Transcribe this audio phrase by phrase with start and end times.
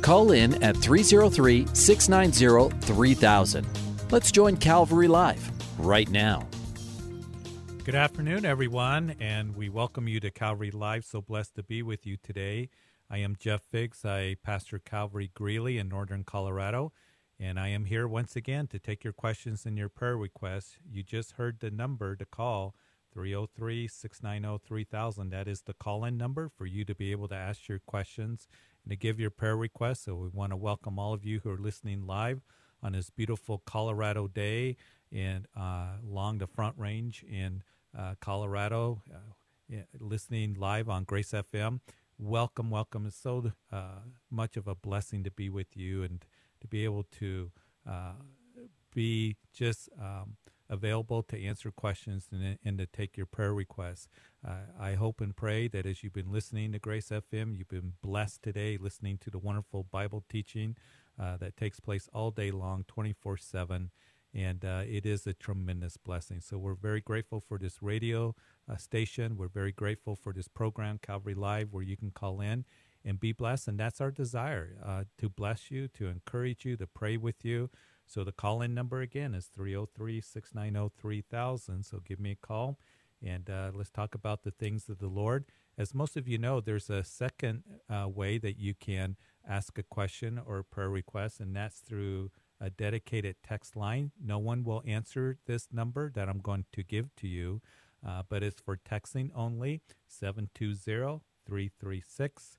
[0.00, 3.66] Call in at 303 690 3000.
[4.10, 6.46] Let's join Calvary Live right now.
[7.84, 11.04] Good afternoon, everyone, and we welcome you to Calvary Live.
[11.04, 12.68] So blessed to be with you today.
[13.10, 14.04] I am Jeff Figs.
[14.04, 16.92] I pastor Calvary Greeley in northern Colorado,
[17.40, 20.76] and I am here once again to take your questions and your prayer requests.
[20.88, 22.74] You just heard the number to call
[23.12, 25.30] 303 690 3000.
[25.30, 28.48] That is the call in number for you to be able to ask your questions
[28.88, 30.04] and to give your prayer requests.
[30.04, 32.40] So we want to welcome all of you who are listening live
[32.82, 34.76] on this beautiful Colorado day
[35.12, 37.62] and uh, along the Front Range in
[37.96, 41.80] uh, Colorado, uh, listening live on Grace FM.
[42.18, 43.04] Welcome, welcome.
[43.04, 44.00] It's so uh,
[44.30, 46.24] much of a blessing to be with you and
[46.62, 47.50] to be able to
[47.86, 48.12] uh,
[48.94, 50.36] be just um,
[50.70, 54.08] available to answer questions and, and, to take your prayer requests.
[54.46, 57.94] Uh, I hope and pray that as you've been listening to Grace FM, you've been
[58.02, 60.76] blessed today listening to the wonderful Bible teaching
[61.20, 63.90] uh, that takes place all day long, 24 7
[64.34, 66.40] and uh, it is a tremendous blessing.
[66.40, 68.34] So we're very grateful for this radio
[68.70, 69.36] uh, station.
[69.36, 72.64] We're very grateful for this program, Calvary Live, where you can call in
[73.04, 73.68] and be blessed.
[73.68, 77.70] And that's our desire uh, to bless you, to encourage you, to pray with you.
[78.08, 81.84] So the call in number again is 303 690 3000.
[81.84, 82.78] So give me a call
[83.22, 85.44] and uh, let's talk about the things of the Lord.
[85.76, 89.16] As most of you know, there's a second uh, way that you can
[89.48, 94.10] ask a question or a prayer request, and that's through a dedicated text line.
[94.22, 97.60] No one will answer this number that I'm going to give to you,
[98.06, 102.58] uh, but it's for texting only 720 336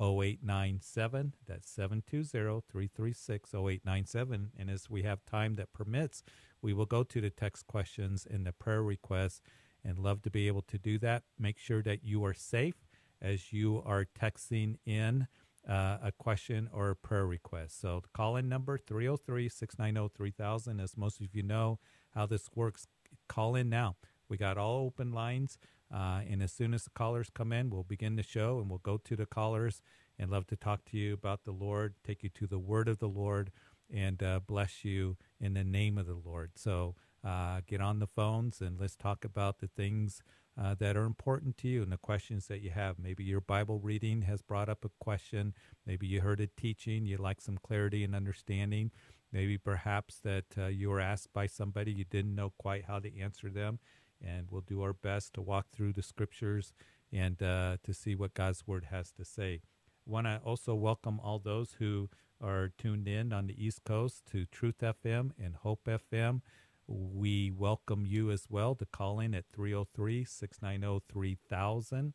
[0.00, 1.34] 0897.
[1.46, 4.50] That's 720 336 0897.
[4.58, 6.22] And as we have time that permits,
[6.62, 9.40] we will go to the text questions and the prayer requests
[9.84, 11.24] and love to be able to do that.
[11.38, 12.86] Make sure that you are safe
[13.20, 15.26] as you are texting in
[15.68, 17.80] uh, a question or a prayer request.
[17.80, 21.78] So the call-in number 303-690-3000 as most of you know
[22.14, 22.86] how this works.
[23.28, 23.96] Call in now.
[24.28, 25.58] We got all open lines
[25.92, 28.78] uh, and as soon as the callers come in, we'll begin the show and we'll
[28.78, 29.82] go to the callers
[30.18, 32.98] and love to talk to you about the Lord, take you to the word of
[32.98, 33.50] the Lord
[33.92, 36.52] and uh, bless you in the name of the Lord.
[36.56, 36.94] So
[37.24, 40.22] uh, get on the phones and let's talk about the things
[40.60, 42.98] uh, that are important to you and the questions that you have.
[42.98, 45.54] Maybe your Bible reading has brought up a question.
[45.86, 48.90] Maybe you heard a teaching, you like some clarity and understanding.
[49.32, 53.20] Maybe perhaps that uh, you were asked by somebody you didn't know quite how to
[53.20, 53.78] answer them.
[54.24, 56.72] And we'll do our best to walk through the scriptures
[57.12, 59.60] and uh, to see what God's word has to say.
[60.04, 62.08] Want to also welcome all those who
[62.42, 66.40] are tuned in on the East Coast to Truth FM and Hope FM.
[66.86, 72.14] We welcome you as well to call in at 303 690 3000.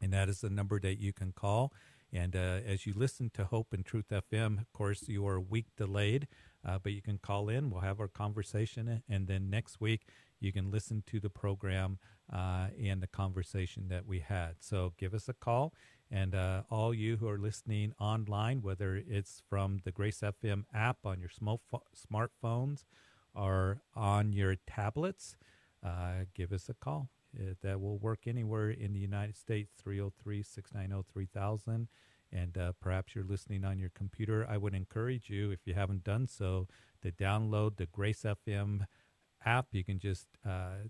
[0.00, 1.72] And that is the number that you can call.
[2.12, 5.40] And uh, as you listen to Hope and Truth FM, of course, you are a
[5.40, 6.28] week delayed,
[6.64, 7.70] uh, but you can call in.
[7.70, 9.02] We'll have our conversation.
[9.08, 10.06] And then next week,
[10.40, 11.98] you can listen to the program
[12.32, 14.56] uh, and the conversation that we had.
[14.60, 15.72] So give us a call.
[16.10, 20.98] And uh, all you who are listening online, whether it's from the Grace FM app
[21.04, 21.60] on your smart
[21.96, 22.84] smartphones
[23.34, 25.36] or on your tablets,
[25.84, 27.08] uh, give us a call.
[27.38, 31.88] Uh, that will work anywhere in the United States, 303 690 3000.
[32.32, 34.46] And uh, perhaps you're listening on your computer.
[34.48, 36.66] I would encourage you, if you haven't done so,
[37.02, 38.86] to download the Grace FM
[39.44, 39.66] app.
[39.72, 40.88] You can just, uh,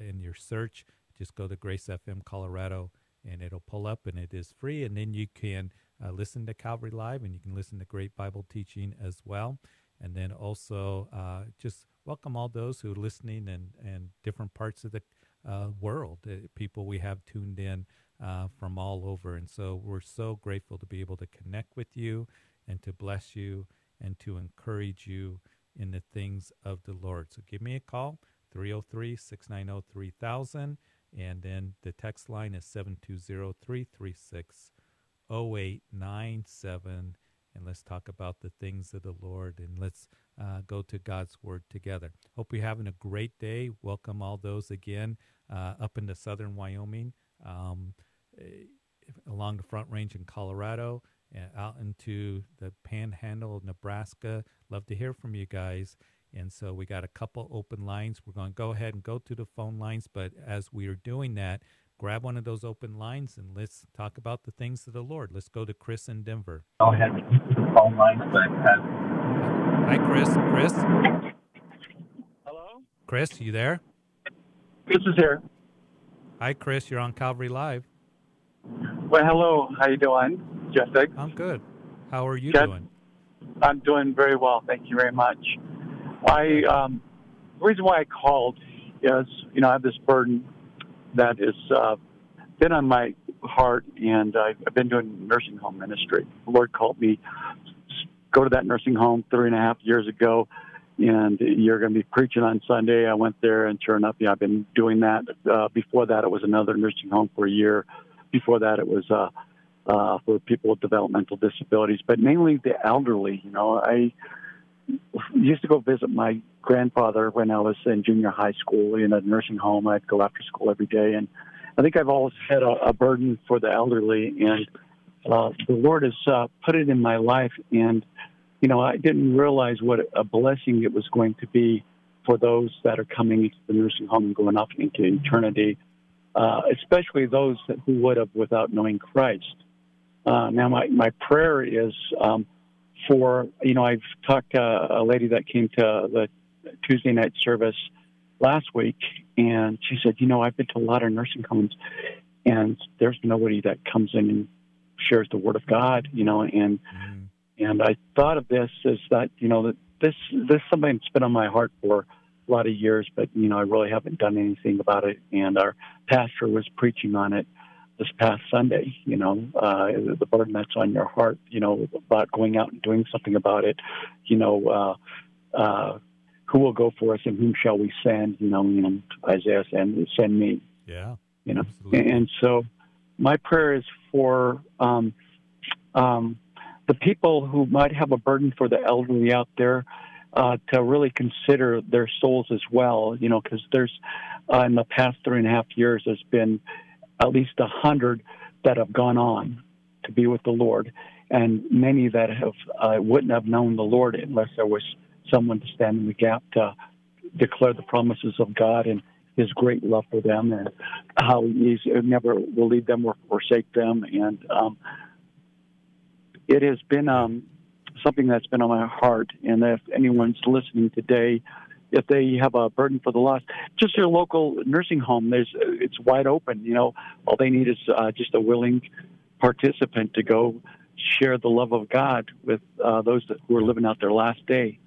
[0.00, 0.84] in your search,
[1.16, 2.90] just go to Grace FM Colorado
[3.24, 4.82] and it'll pull up and it is free.
[4.82, 5.72] And then you can
[6.04, 9.58] uh, listen to Calvary Live and you can listen to great Bible teaching as well
[10.02, 14.84] and then also uh, just welcome all those who are listening and and different parts
[14.84, 15.02] of the
[15.48, 17.86] uh, world, uh, people we have tuned in
[18.22, 21.96] uh, from all over, and so we're so grateful to be able to connect with
[21.96, 22.26] you
[22.68, 23.66] and to bless you
[24.00, 25.40] and to encourage you
[25.76, 27.28] in the things of the Lord.
[27.30, 28.18] So give me a call
[28.52, 30.78] 303 690 3000
[31.16, 34.72] and then the text line is 720 336
[35.30, 37.16] 0897
[37.54, 40.08] and let's talk about the things of the Lord and let's
[40.40, 42.12] uh, go to God's Word together.
[42.36, 43.70] Hope you're having a great day.
[43.82, 45.16] Welcome all those again
[45.52, 47.12] uh, up into southern Wyoming,
[47.44, 47.94] um,
[48.38, 48.66] eh,
[49.28, 51.02] along the Front Range in Colorado,
[51.56, 54.44] out into the panhandle of Nebraska.
[54.70, 55.96] Love to hear from you guys.
[56.34, 58.20] And so we got a couple open lines.
[58.24, 60.08] We're going to go ahead and go to the phone lines.
[60.12, 61.62] But as we are doing that,
[62.02, 65.30] grab one of those open lines and let's talk about the things of the Lord.
[65.32, 66.64] Let's go to Chris in Denver.
[66.80, 68.20] Go ahead and the phone lines.
[68.32, 68.48] But.
[69.86, 70.28] Hi, Chris.
[70.50, 70.72] Chris.
[72.44, 72.82] Hello.
[73.06, 73.78] Chris, you there?
[74.84, 75.42] Chris is here.
[76.40, 76.90] Hi, Chris.
[76.90, 77.86] You're on Calvary Live.
[79.08, 79.68] Well, hello.
[79.78, 80.42] How you doing,
[80.74, 80.88] Jeff?
[81.16, 81.60] I'm good.
[82.10, 82.88] How are you Jeff, doing?
[83.62, 84.64] I'm doing very well.
[84.66, 85.38] Thank you very much.
[86.26, 87.00] I um,
[87.60, 88.58] the reason why I called
[89.02, 90.44] is you know I have this burden
[91.14, 91.96] that has uh,
[92.58, 96.26] been on my heart, and I've been doing nursing home ministry.
[96.44, 97.18] The Lord called me
[98.32, 100.48] go to that nursing home three and a half years ago,
[100.98, 103.06] and you're going to be preaching on Sunday.
[103.06, 105.24] I went there, and sure enough, yeah, I've been doing that.
[105.48, 107.84] Uh, before that, it was another nursing home for a year.
[108.32, 109.28] Before that, it was uh,
[109.86, 113.40] uh, for people with developmental disabilities, but mainly the elderly.
[113.44, 114.12] You know, I
[115.34, 119.20] used to go visit my grandfather when I was in junior high school in a
[119.20, 119.86] nursing home.
[119.88, 121.28] I'd go after school every day, and
[121.76, 124.68] I think I've always had a, a burden for the elderly, and
[125.30, 127.52] uh, the Lord has uh, put it in my life.
[127.70, 128.04] And
[128.60, 131.84] you know, I didn't realize what a blessing it was going to be
[132.24, 135.76] for those that are coming into the nursing home and going off into eternity,
[136.36, 139.56] uh, especially those that, who would have without knowing Christ.
[140.24, 141.92] Uh, now, my my prayer is.
[142.20, 142.46] Um,
[143.08, 146.28] for you know I've talked to a lady that came to the
[146.88, 147.76] Tuesday night service
[148.40, 148.96] last week,
[149.36, 151.74] and she said, you know, I've been to a lot of nursing homes,
[152.44, 154.48] and there's nobody that comes in and
[155.08, 157.26] shares the word of God, you know, and mm.
[157.58, 161.08] and I thought of this as that you know that this this is something that's
[161.10, 162.06] been on my heart for
[162.48, 165.58] a lot of years, but you know I really haven't done anything about it, and
[165.58, 165.76] our
[166.08, 167.46] pastor was preaching on it
[167.98, 169.88] this past Sunday, you know, uh,
[170.18, 173.64] the burden that's on your heart, you know, about going out and doing something about
[173.64, 173.78] it,
[174.24, 174.68] you know,
[175.54, 175.98] uh, uh,
[176.52, 179.64] who will go for us and whom shall we send, you know, you know, Isaiah
[179.70, 180.60] said, send me.
[180.86, 181.16] Yeah.
[181.46, 182.12] You know, absolutely.
[182.12, 182.64] and so
[183.18, 185.14] my prayer is for, um,
[185.94, 186.38] um,
[186.86, 189.86] the people who might have a burden for the elderly out there,
[190.34, 193.92] uh, to really consider their souls as well, you know, because there's,
[194.52, 196.60] uh, in the past three and a half years, there's been,
[197.22, 198.22] at least a hundred
[198.64, 199.62] that have gone on
[200.04, 200.92] to be with the Lord,
[201.30, 204.82] and many that have uh, wouldn't have known the Lord unless there was
[205.30, 206.74] someone to stand in the gap to
[207.36, 209.02] declare the promises of God and
[209.36, 210.70] His great love for them, and
[211.16, 214.04] how He never will leave them or forsake them.
[214.04, 214.76] And um,
[216.48, 217.44] it has been um,
[218.04, 219.30] something that's been on my heart.
[219.42, 221.42] And if anyone's listening today
[221.92, 223.44] if they have a burden for the lost,
[223.78, 226.64] just your local nursing home, there's it's wide open.
[226.64, 226.94] You know,
[227.26, 228.80] all they need is uh, just a willing
[229.38, 230.60] participant to go
[230.96, 234.44] share the love of God with uh, those that, who are living out their last
[234.46, 234.78] day.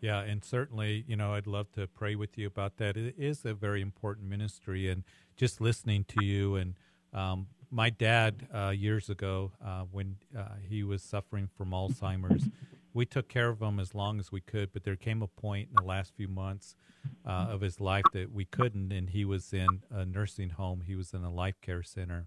[0.00, 2.96] Yeah, and certainly, you know, I'd love to pray with you about that.
[2.96, 5.04] It is a very important ministry, and
[5.36, 6.74] just listening to you and
[7.12, 12.48] um, my dad uh, years ago uh, when uh, he was suffering from Alzheimer's
[12.92, 15.68] we took care of him as long as we could, but there came a point
[15.70, 16.74] in the last few months
[17.24, 20.82] uh, of his life that we couldn't, and he was in a nursing home.
[20.86, 22.26] He was in a life care center,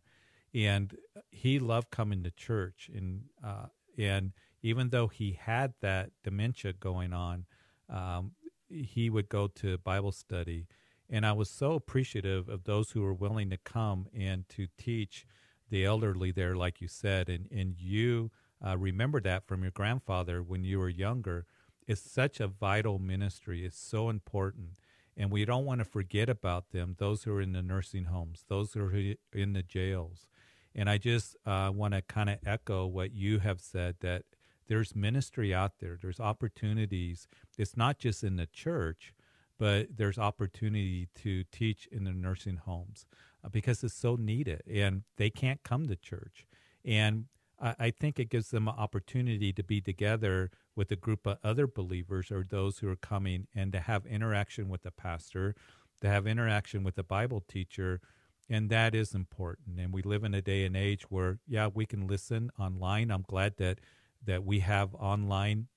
[0.53, 0.95] and
[1.31, 2.89] he loved coming to church.
[2.93, 3.67] and uh,
[3.97, 4.31] And
[4.61, 7.45] even though he had that dementia going on,
[7.89, 8.31] um,
[8.69, 10.67] he would go to Bible study.
[11.09, 15.25] And I was so appreciative of those who were willing to come and to teach
[15.69, 18.31] the elderly there, like you said, and and you
[18.65, 21.45] uh, remember that from your grandfather when you were younger.
[21.85, 23.65] It's such a vital ministry.
[23.65, 24.79] It's so important.
[25.17, 28.45] And we don't want to forget about them, those who are in the nursing homes,
[28.47, 30.27] those who are in the jails.
[30.73, 34.23] And I just uh, want to kind of echo what you have said that
[34.67, 37.27] there's ministry out there, there's opportunities.
[37.57, 39.13] It's not just in the church,
[39.59, 43.05] but there's opportunity to teach in the nursing homes
[43.43, 46.45] uh, because it's so needed and they can't come to church.
[46.83, 47.25] And
[47.61, 51.37] I, I think it gives them an opportunity to be together with a group of
[51.43, 55.55] other believers or those who are coming and to have interaction with the pastor,
[56.01, 58.01] to have interaction with the Bible teacher.
[58.49, 59.79] And that is important.
[59.79, 63.11] And we live in a day and age where, yeah, we can listen online.
[63.11, 63.79] I'm glad that
[64.25, 65.67] that we have online,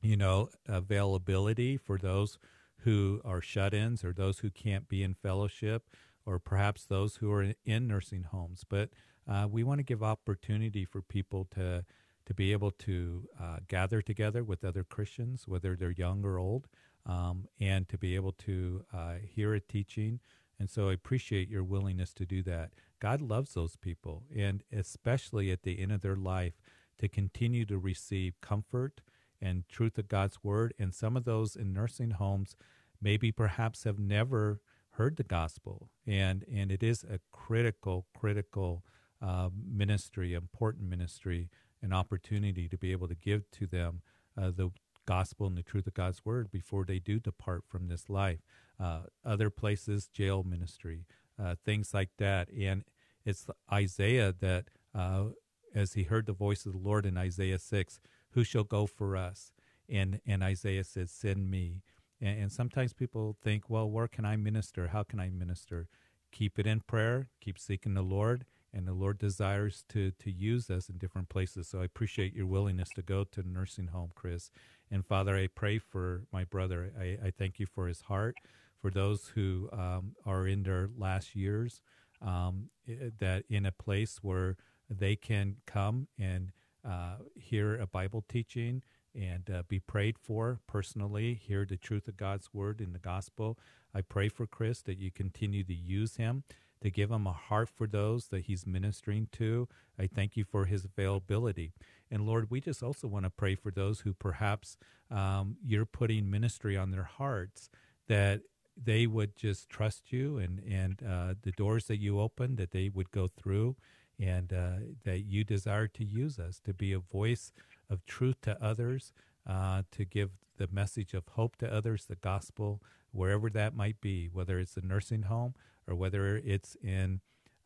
[0.00, 2.38] you know, availability for those
[2.84, 5.88] who are shut-ins or those who can't be in fellowship
[6.26, 8.64] or perhaps those who are in nursing homes.
[8.68, 8.90] But
[9.28, 11.84] uh, we want to give opportunity for people to
[12.24, 16.68] to be able to uh, gather together with other Christians, whether they're young or old,
[17.04, 20.20] um, and to be able to uh, hear a teaching
[20.62, 22.70] And so I appreciate your willingness to do that.
[23.00, 26.54] God loves those people, and especially at the end of their life,
[27.02, 29.00] to continue to receive comfort
[29.40, 30.72] and truth of God's word.
[30.78, 32.54] And some of those in nursing homes
[33.00, 35.90] maybe perhaps have never heard the gospel.
[36.06, 38.84] And, and it is a critical, critical
[39.20, 41.50] uh, ministry, important ministry,
[41.82, 44.02] an opportunity to be able to give to them
[44.40, 44.70] uh, the
[45.04, 48.38] gospel and the truth of God's word before they do depart from this life.
[48.78, 51.04] Uh, other places, jail ministry,
[51.42, 52.48] uh, things like that.
[52.52, 52.84] And
[53.24, 55.30] it's Isaiah that, uh,
[55.74, 58.00] as he heard the voice of the Lord in Isaiah 6,
[58.30, 59.52] who shall go for us?
[59.88, 61.82] And, and Isaiah says, send me.
[62.20, 64.88] And, and sometimes people think, well, where can I minister?
[64.88, 65.88] How can I minister?
[66.30, 70.70] Keep it in prayer, keep seeking the Lord, and the Lord desires to to use
[70.70, 71.68] us in different places.
[71.68, 74.50] So I appreciate your willingness to go to nursing home, Chris.
[74.90, 76.90] And Father, I pray for my brother.
[76.98, 78.34] I, I thank you for his heart,
[78.80, 81.82] for those who um, are in their last years,
[82.22, 82.70] um,
[83.18, 84.56] that in a place where
[84.88, 86.52] they can come and
[86.84, 88.82] uh, hear a Bible teaching
[89.14, 93.58] and uh, be prayed for personally, hear the truth of God's word in the gospel.
[93.94, 96.44] I pray for Chris that you continue to use him,
[96.80, 99.68] to give him a heart for those that he's ministering to.
[99.98, 101.72] I thank you for his availability.
[102.10, 104.76] And Lord, we just also want to pray for those who perhaps
[105.10, 107.70] um, you're putting ministry on their hearts
[108.08, 108.40] that
[108.82, 112.88] they would just trust you and, and uh, the doors that you open, that they
[112.88, 113.76] would go through
[114.22, 114.70] and uh,
[115.04, 117.52] that you desire to use us to be a voice
[117.90, 119.12] of truth to others,
[119.48, 124.28] uh, to give the message of hope to others, the gospel, wherever that might be,
[124.32, 125.54] whether it's a nursing home
[125.88, 127.20] or whether it's in,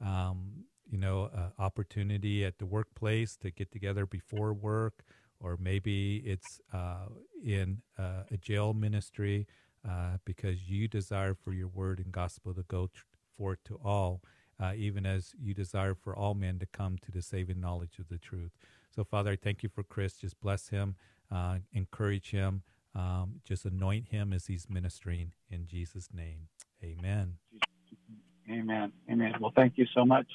[0.05, 5.05] um, you know, uh, opportunity at the workplace to get together before work,
[5.41, 7.07] or maybe it's uh,
[7.45, 9.47] in uh, a jail ministry
[9.89, 13.05] uh, because you desire for your word and gospel to go tr-
[13.37, 14.23] forth to all.
[14.59, 18.09] Uh, even as you desire for all men to come to the saving knowledge of
[18.09, 18.53] the truth.
[18.95, 20.15] So, Father, I thank you for Chris.
[20.15, 20.97] Just bless him,
[21.31, 22.63] uh, encourage him,
[22.95, 26.49] um, just anoint him as he's ministering in Jesus' name.
[26.83, 27.35] Amen.
[28.51, 28.93] Amen.
[29.11, 29.33] Amen.
[29.41, 30.27] Well, thank you so much.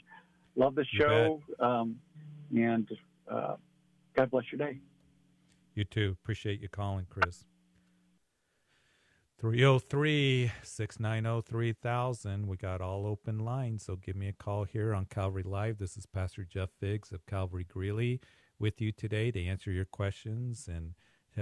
[0.55, 1.41] Love the show.
[1.59, 1.97] Um,
[2.55, 2.87] and
[3.31, 3.55] uh,
[4.15, 4.79] God bless your day.
[5.73, 6.15] You too.
[6.21, 7.45] Appreciate you calling, Chris.
[9.41, 12.45] 303 690 3000.
[12.45, 15.79] We got all open lines, so give me a call here on Calvary Live.
[15.79, 18.21] This is Pastor Jeff Figs of Calvary Greeley
[18.59, 20.93] with you today to answer your questions and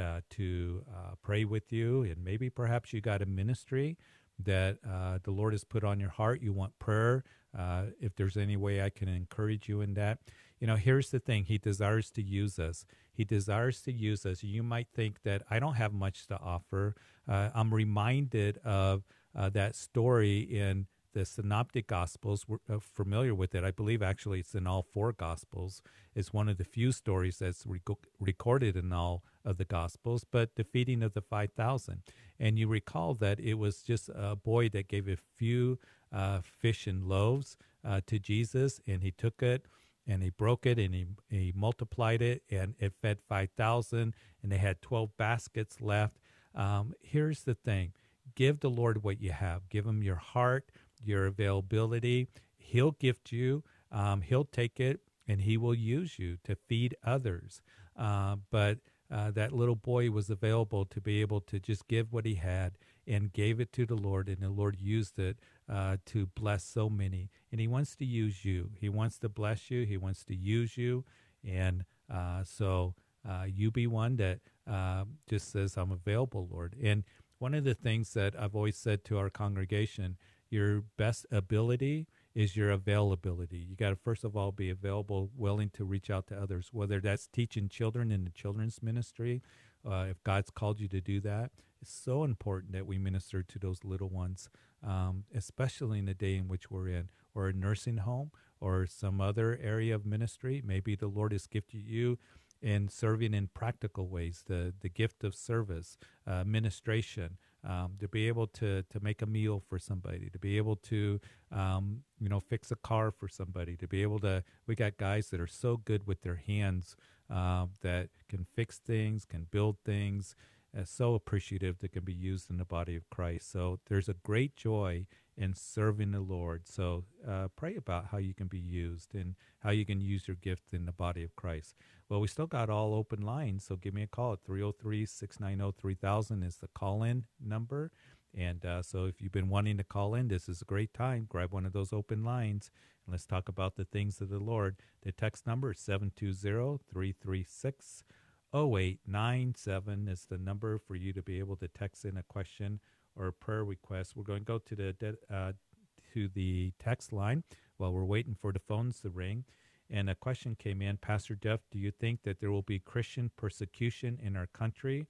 [0.02, 2.04] uh, to uh, pray with you.
[2.04, 3.98] And maybe perhaps you got a ministry
[4.44, 6.42] that uh, the Lord has put on your heart.
[6.42, 7.24] You want prayer.
[7.58, 10.20] Uh, if there's any way I can encourage you in that.
[10.60, 12.86] You know, here's the thing He desires to use us.
[13.12, 14.44] He desires to use us.
[14.44, 16.96] You might think that I don't have much to offer.
[17.28, 19.04] Uh, I'm reminded of
[19.36, 24.40] uh, that story in the synoptic gospels we're uh, familiar with it i believe actually
[24.40, 25.82] it's in all four gospels
[26.16, 30.56] it's one of the few stories that's rec- recorded in all of the gospels but
[30.56, 32.02] the feeding of the 5000
[32.40, 35.80] and you recall that it was just a boy that gave a few
[36.12, 39.66] uh, fish and loaves uh, to jesus and he took it
[40.08, 44.58] and he broke it and he, he multiplied it and it fed 5000 and they
[44.58, 46.18] had 12 baskets left
[46.56, 47.94] um, here's the thing
[48.36, 50.72] give the lord what you have give him your heart
[51.04, 52.28] your availability.
[52.58, 57.62] He'll gift you, um, He'll take it, and He will use you to feed others.
[57.98, 58.80] Uh, but
[59.12, 62.74] uh, that little boy was available to be able to just give what he had
[63.08, 65.38] and gave it to the Lord, and the Lord used it
[65.68, 67.32] uh, to bless so many.
[67.52, 68.70] And He wants to use you.
[68.80, 69.84] He wants to bless you.
[69.86, 71.06] He wants to use you.
[71.44, 72.94] And uh, so
[73.28, 74.40] uh, you be one that
[74.70, 76.76] uh, just says, I'm available, Lord.
[76.82, 77.04] And
[77.40, 80.18] one of the things that I've always said to our congregation
[80.52, 83.58] your best ability is your availability.
[83.58, 87.00] You got to first of all be available, willing to reach out to others, whether
[87.00, 89.42] that's teaching children in the children's ministry.
[89.86, 93.60] Uh, if God's called you to do that, it's so important that we minister to
[93.60, 94.50] those little ones,
[94.86, 99.22] um, especially in the day in which we're in, or a nursing home, or some
[99.22, 100.62] other area of ministry.
[100.66, 102.20] Maybe the Lord has gifted you
[102.62, 107.38] in serving in practical ways, the the gift of service, uh, administration
[107.68, 111.20] um, to be able to to make a meal for somebody, to be able to
[111.52, 114.44] um, you know fix a car for somebody, to be able to.
[114.68, 116.96] We got guys that are so good with their hands
[117.34, 120.36] uh, that can fix things, can build things.
[120.78, 123.52] Uh, so appreciative that can be used in the body of Christ.
[123.52, 126.68] So there's a great joy in serving the Lord.
[126.68, 130.36] So uh, pray about how you can be used and how you can use your
[130.36, 131.76] gift in the body of Christ.
[132.08, 135.76] Well, we still got all open lines, so give me a call at 303 690
[135.80, 137.92] 3000 is the call in number.
[138.38, 141.26] And uh, so, if you've been wanting to call in, this is a great time.
[141.28, 142.70] Grab one of those open lines
[143.10, 144.76] and let's talk about the things of the Lord.
[145.02, 148.04] The text number is 720 336
[148.54, 152.80] 0897 is the number for you to be able to text in a question
[153.16, 154.16] or a prayer request.
[154.16, 155.54] We're going to go to the uh,
[156.14, 157.44] to the text line
[157.78, 159.46] while we're waiting for the phones to ring.
[159.90, 163.32] And a question came in, Pastor Jeff, do you think that there will be Christian
[163.38, 165.08] persecution in our country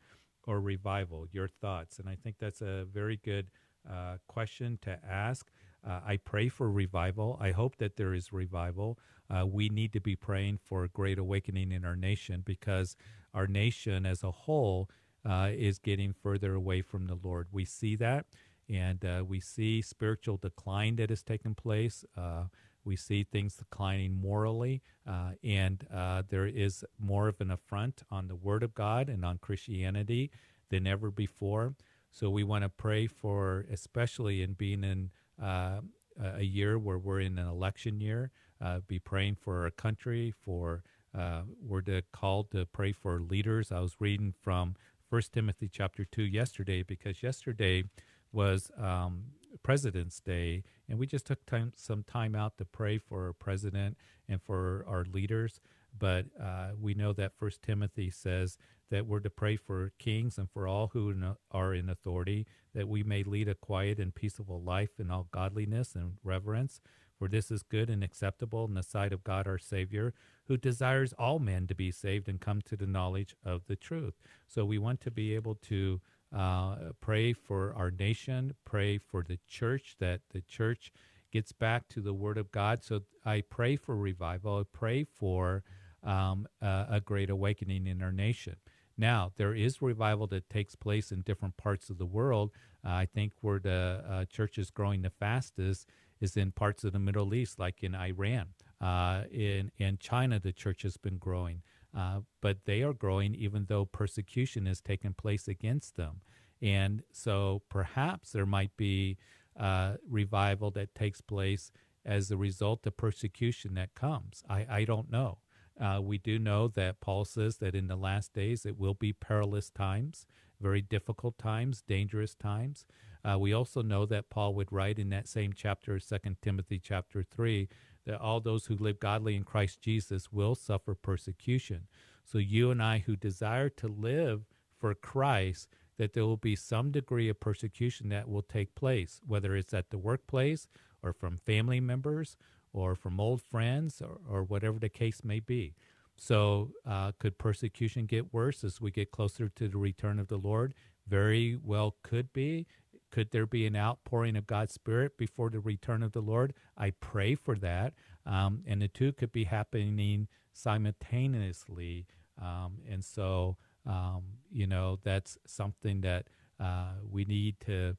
[0.48, 1.26] or revival?
[1.32, 2.00] Your thoughts?
[2.00, 3.48] And I think that's a very good
[3.90, 5.48] uh, question to ask.
[5.86, 7.38] Uh, I pray for revival.
[7.42, 8.98] I hope that there is revival.
[9.30, 12.96] Uh, we need to be praying for a great awakening in our nation because
[13.34, 14.90] our nation as a whole
[15.26, 17.48] uh, is getting further away from the Lord.
[17.52, 18.26] We see that,
[18.70, 22.06] and uh, we see spiritual decline that has taken place.
[22.18, 22.46] Uh,
[22.84, 25.86] we see things declining morally, uh, and
[26.30, 30.32] there is more of an affront on the Word of God and on Christianity
[30.70, 31.76] than ever before.
[32.12, 35.82] So we want to pray for, especially in being in uh,
[36.20, 38.32] a year where we're in an election year,
[38.62, 40.84] uh, be praying for our country, for
[41.18, 43.72] uh, we're to, called to pray for leaders.
[43.72, 44.76] I was reading from
[45.10, 47.84] First Timothy chapter two yesterday because yesterday
[48.32, 49.26] was um,
[49.64, 53.98] President's Day, and we just took time, some time out to pray for our president
[54.28, 55.60] and for our leaders.
[55.98, 58.58] But uh, we know that First Timothy says
[58.92, 61.14] that we're to pray for kings and for all who
[61.52, 65.96] are in authority, that we may lead a quiet and peaceable life in all godliness
[65.96, 66.82] and reverence.
[67.20, 70.14] For this is good and acceptable in the sight of God our Savior,
[70.48, 74.14] who desires all men to be saved and come to the knowledge of the truth.
[74.48, 76.00] So we want to be able to
[76.36, 80.94] uh, pray for our nation, pray for the church, that the church
[81.32, 82.84] gets back to the Word of God.
[82.84, 84.60] So I pray for revival.
[84.60, 85.64] I pray for
[86.04, 88.56] um, a, a great awakening in our nation.
[88.98, 92.52] Now, there is revival that takes place in different parts of the world.
[92.86, 95.88] Uh, I think where the uh, church is growing the fastest
[96.20, 98.50] is in parts of the Middle East, like in Iran.
[98.82, 101.62] Uh, in, in China, the church has been growing,
[101.96, 106.22] uh, but they are growing even though persecution has taken place against them.
[106.62, 109.18] And so perhaps there might be
[109.60, 111.72] uh, revival that takes place
[112.06, 114.44] as a result of persecution that comes.
[114.50, 115.40] I, I don't know.
[115.80, 119.14] Uh, we do know that Paul says that in the last days it will be
[119.14, 120.26] perilous times,
[120.60, 122.86] very difficult times, dangerous times.
[123.24, 127.24] Uh, we also know that Paul would write in that same chapter, 2 Timothy chapter
[127.24, 127.68] 3,
[128.06, 131.88] that all those who live godly in Christ Jesus will suffer persecution.
[132.26, 134.44] So you and I who desire to live
[134.80, 139.56] for Christ, that there will be some degree of persecution that will take place, whether
[139.56, 140.68] it's at the workplace
[141.04, 142.38] or from family members
[142.72, 145.76] or from old friends or, or whatever the case may be.
[146.16, 150.38] So, uh, could persecution get worse as we get closer to the return of the
[150.38, 150.74] Lord?
[151.08, 152.68] Very well, could be.
[153.12, 156.54] Could there be an outpouring of God's Spirit before the return of the Lord?
[156.78, 157.94] I pray for that.
[158.26, 162.06] Um, and the two could be happening simultaneously.
[162.42, 166.28] Um, and so, um, you know, that's something that
[166.60, 167.98] uh, we need to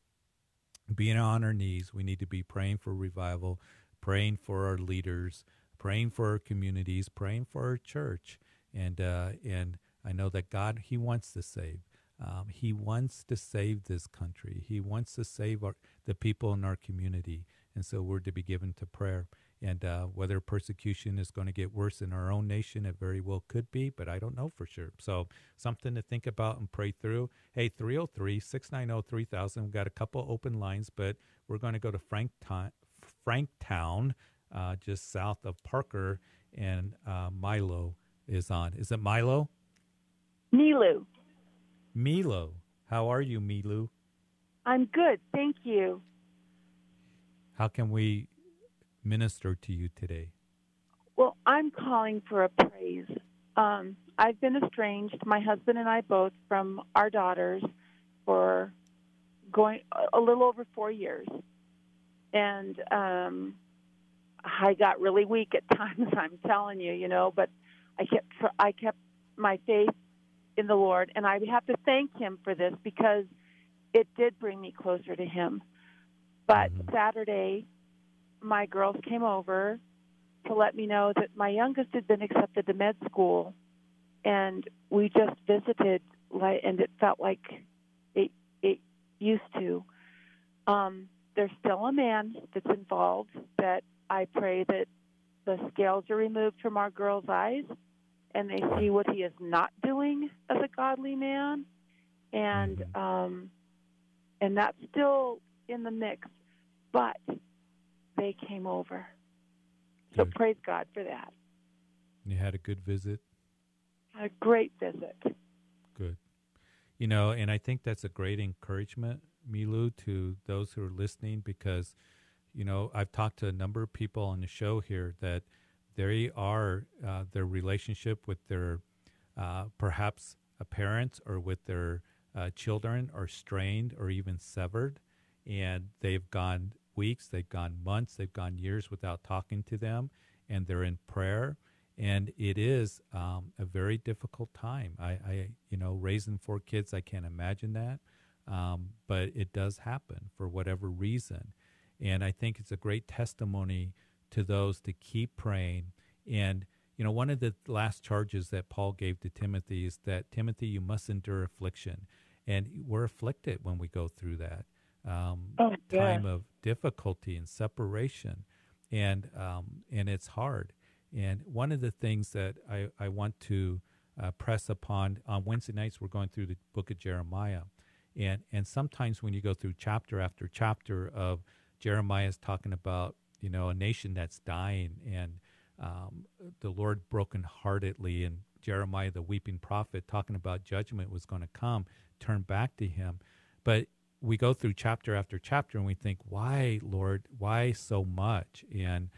[0.94, 1.92] be on our knees.
[1.92, 3.61] We need to be praying for revival
[4.01, 5.44] praying for our leaders,
[5.79, 8.38] praying for our communities, praying for our church.
[8.75, 11.81] And, uh, and I know that God, He wants to save.
[12.21, 14.65] Um, he wants to save this country.
[14.69, 17.47] He wants to save our, the people in our community.
[17.75, 19.29] And so we're to be given to prayer.
[19.63, 23.21] And uh, whether persecution is going to get worse in our own nation, it very
[23.21, 24.93] well could be, but I don't know for sure.
[24.99, 27.31] So something to think about and pray through.
[27.53, 29.63] Hey, 303 690 3000.
[29.63, 32.31] We've got a couple open lines, but we're going to go to Frank,
[33.27, 34.13] Franktown,
[34.55, 36.21] uh, just south of Parker,
[36.57, 37.95] and uh, Milo
[38.27, 38.75] is on.
[38.75, 39.51] Is it Milo?
[40.55, 41.05] Milu.
[42.03, 42.55] Milo.
[42.89, 43.89] How are you, Milu?
[44.67, 46.03] I'm good, thank you.
[47.59, 48.27] How can we
[49.05, 50.29] minister to you today?
[51.17, 53.07] Well, I'm calling for a praise.
[53.57, 57.63] Um, I've been estranged, my husband and I both, from our daughters
[58.25, 58.73] for
[59.53, 59.81] going
[60.13, 61.27] a little over four years
[62.33, 63.55] and um,
[64.45, 66.09] I got really weak at times.
[66.17, 67.51] I'm telling you, you know, but
[67.99, 68.27] I kept
[68.59, 68.99] I kept
[69.37, 69.89] my faith
[70.61, 73.25] in the Lord, and I have to thank Him for this because
[73.92, 75.62] it did bring me closer to Him.
[76.46, 76.94] But mm-hmm.
[76.94, 77.66] Saturday,
[78.40, 79.81] my girls came over
[80.46, 83.55] to let me know that my youngest had been accepted to med school,
[84.25, 87.40] and we just visited, like, and it felt like
[88.14, 88.31] it
[88.62, 88.79] it
[89.18, 89.83] used to.
[90.66, 94.87] Um, there's still a man that's involved that I pray that
[95.46, 97.64] the scales are removed from our girls' eyes
[98.35, 101.64] and they see what he is not doing as a godly man.
[102.33, 103.01] And mm-hmm.
[103.01, 103.51] um,
[104.40, 106.29] and that's still in the mix.
[106.93, 107.19] But
[108.16, 109.07] they came over.
[110.16, 110.35] So Good.
[110.35, 111.33] praise God for that.
[112.27, 113.21] You had a good visit.
[114.21, 115.16] A great visit.
[115.97, 116.16] Good.
[116.99, 121.40] You know, and I think that's a great encouragement, Milu, to those who are listening
[121.40, 121.95] because,
[122.53, 125.45] you know, I've talked to a number of people on the show here that
[126.01, 128.81] they are, uh, their relationship with their
[129.37, 132.03] uh, perhaps a parent or with their
[132.35, 135.01] uh, children are strained or even severed.
[135.47, 140.11] And they've gone weeks, they've gone months, they've gone years without talking to them,
[140.49, 141.57] and they're in prayer
[142.01, 144.95] and it is um, a very difficult time.
[144.99, 148.01] I, I, you know, raising four kids, I can't imagine that,
[148.49, 151.53] um, but it does happen for whatever reason,
[152.01, 153.93] and I think it's a great testimony
[154.31, 155.93] to those to keep praying.
[156.31, 156.66] And
[156.97, 160.66] you know, one of the last charges that Paul gave to Timothy is that Timothy,
[160.66, 162.07] you must endure affliction,
[162.47, 164.66] and we're afflicted when we go through that
[165.09, 165.99] um, Oh, yeah.
[165.99, 168.45] time of difficulty and separation,
[168.93, 170.73] and um, and it's hard.
[171.16, 173.81] And one of the things that I, I want to
[174.23, 177.62] uh, press upon on Wednesday nights, we're going through the book of Jeremiah.
[178.16, 181.40] And, and sometimes when you go through chapter after chapter of
[181.81, 185.35] Jeremiah's talking about, you know, a nation that's dying and
[185.81, 186.26] um,
[186.61, 191.87] the Lord brokenheartedly and Jeremiah, the weeping prophet, talking about judgment was going to come,
[192.18, 193.18] turn back to him.
[193.64, 193.87] But
[194.20, 198.64] we go through chapter after chapter and we think, why, Lord, why so much?
[198.74, 199.09] And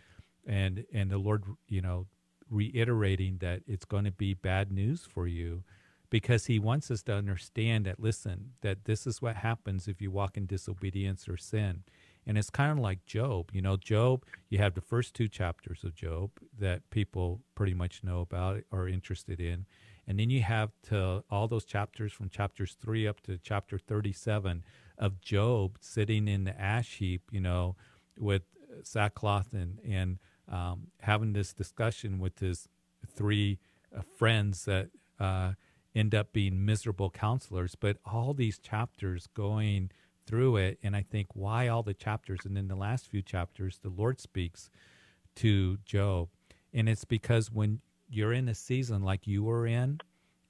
[0.46, 2.06] and and the Lord, you know,
[2.48, 5.64] reiterating that it's going to be bad news for you
[6.10, 10.10] because he wants us to understand that listen, that this is what happens if you
[10.10, 11.82] walk in disobedience or sin.
[12.26, 13.50] And it's kind of like Job.
[13.52, 18.04] You know, Job, you have the first two chapters of Job that people pretty much
[18.04, 19.66] know about or interested in.
[20.06, 24.64] And then you have to all those chapters from chapters 3 up to chapter 37
[24.98, 27.76] of Job sitting in the ash heap, you know,
[28.18, 28.42] with
[28.82, 32.68] sackcloth and and um, having this discussion with his
[33.06, 33.58] three
[33.96, 35.52] uh, friends that uh,
[35.94, 37.74] end up being miserable counselors.
[37.74, 39.90] But all these chapters going
[40.32, 43.78] through it, and I think why all the chapters, and in the last few chapters,
[43.82, 44.70] the Lord speaks
[45.36, 46.30] to Job,
[46.72, 50.00] and it's because when you're in a season like you were in,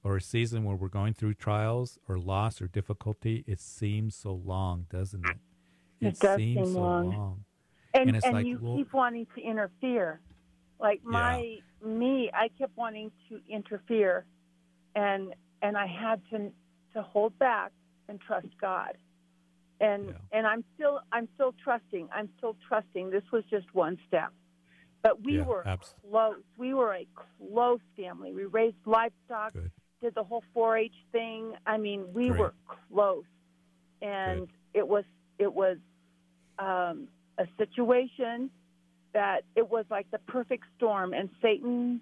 [0.05, 4.33] or a season where we're going through trials or loss or difficulty, it seems so
[4.33, 5.37] long, doesn't it?
[6.01, 7.09] It does seems seem so long.
[7.11, 7.45] long.
[7.95, 10.21] and And and like, you well- keep wanting to interfere
[10.79, 14.25] like my me i kept wanting to interfere
[14.97, 16.51] and and i had to
[16.95, 17.71] to hold back
[18.09, 18.97] and trust god
[19.83, 20.13] and Yeah.
[20.33, 24.33] and i'm still i'm still trusting i'm still trusting this was just one step
[25.03, 25.67] but we Yeah, were
[26.11, 27.07] close we were a
[27.53, 29.71] close family we raised livestock Good.
[30.01, 32.41] did the whole 4-h thing i mean we Great.
[32.41, 32.55] were
[32.91, 33.25] close
[34.01, 35.05] and it was
[35.39, 35.77] it was
[36.59, 38.51] um, a situation
[39.13, 42.01] that it was like the perfect storm, and Satan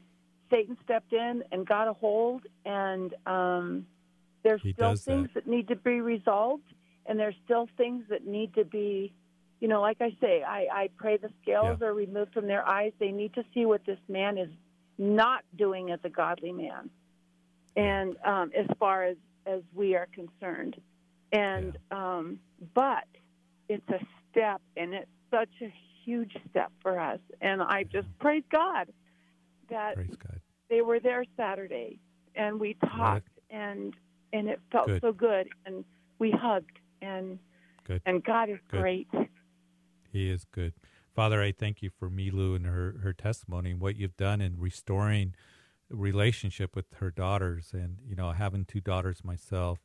[0.51, 3.87] Satan stepped in and got a hold, and um,
[4.43, 5.11] there's He still does that.
[5.12, 5.47] things that.
[5.47, 6.64] need to be resolved,
[7.11, 9.12] and there's still things that need to be,
[9.61, 11.88] you know, like I say, I, I pray the scales Yeah.
[11.88, 12.92] are removed from their eyes.
[13.01, 14.49] They need to see what this man is
[14.96, 16.88] not doing as a godly man,
[17.77, 20.77] and um, as far as as we are concerned,
[21.33, 22.38] and um,
[22.75, 23.05] but
[23.68, 23.99] it's a
[24.31, 25.73] step, and it's such a
[26.05, 27.18] huge step for us.
[27.40, 28.88] And I just praise God
[29.68, 30.40] that Praise God.
[30.68, 31.99] they were there Saturday,
[32.37, 33.96] and we talked, and
[34.33, 35.01] and it felt Good.
[35.03, 35.85] so good, and
[36.20, 37.39] we hugged, and
[37.85, 38.03] Good.
[38.07, 38.81] and God is Good.
[38.81, 39.09] great.
[40.13, 40.75] He is good.
[41.15, 44.59] Father, I thank you for Milu and her, her testimony and what you've done in
[44.59, 45.35] restoring
[45.89, 47.71] relationship with her daughters.
[47.73, 49.81] And, you know, having two daughters myself,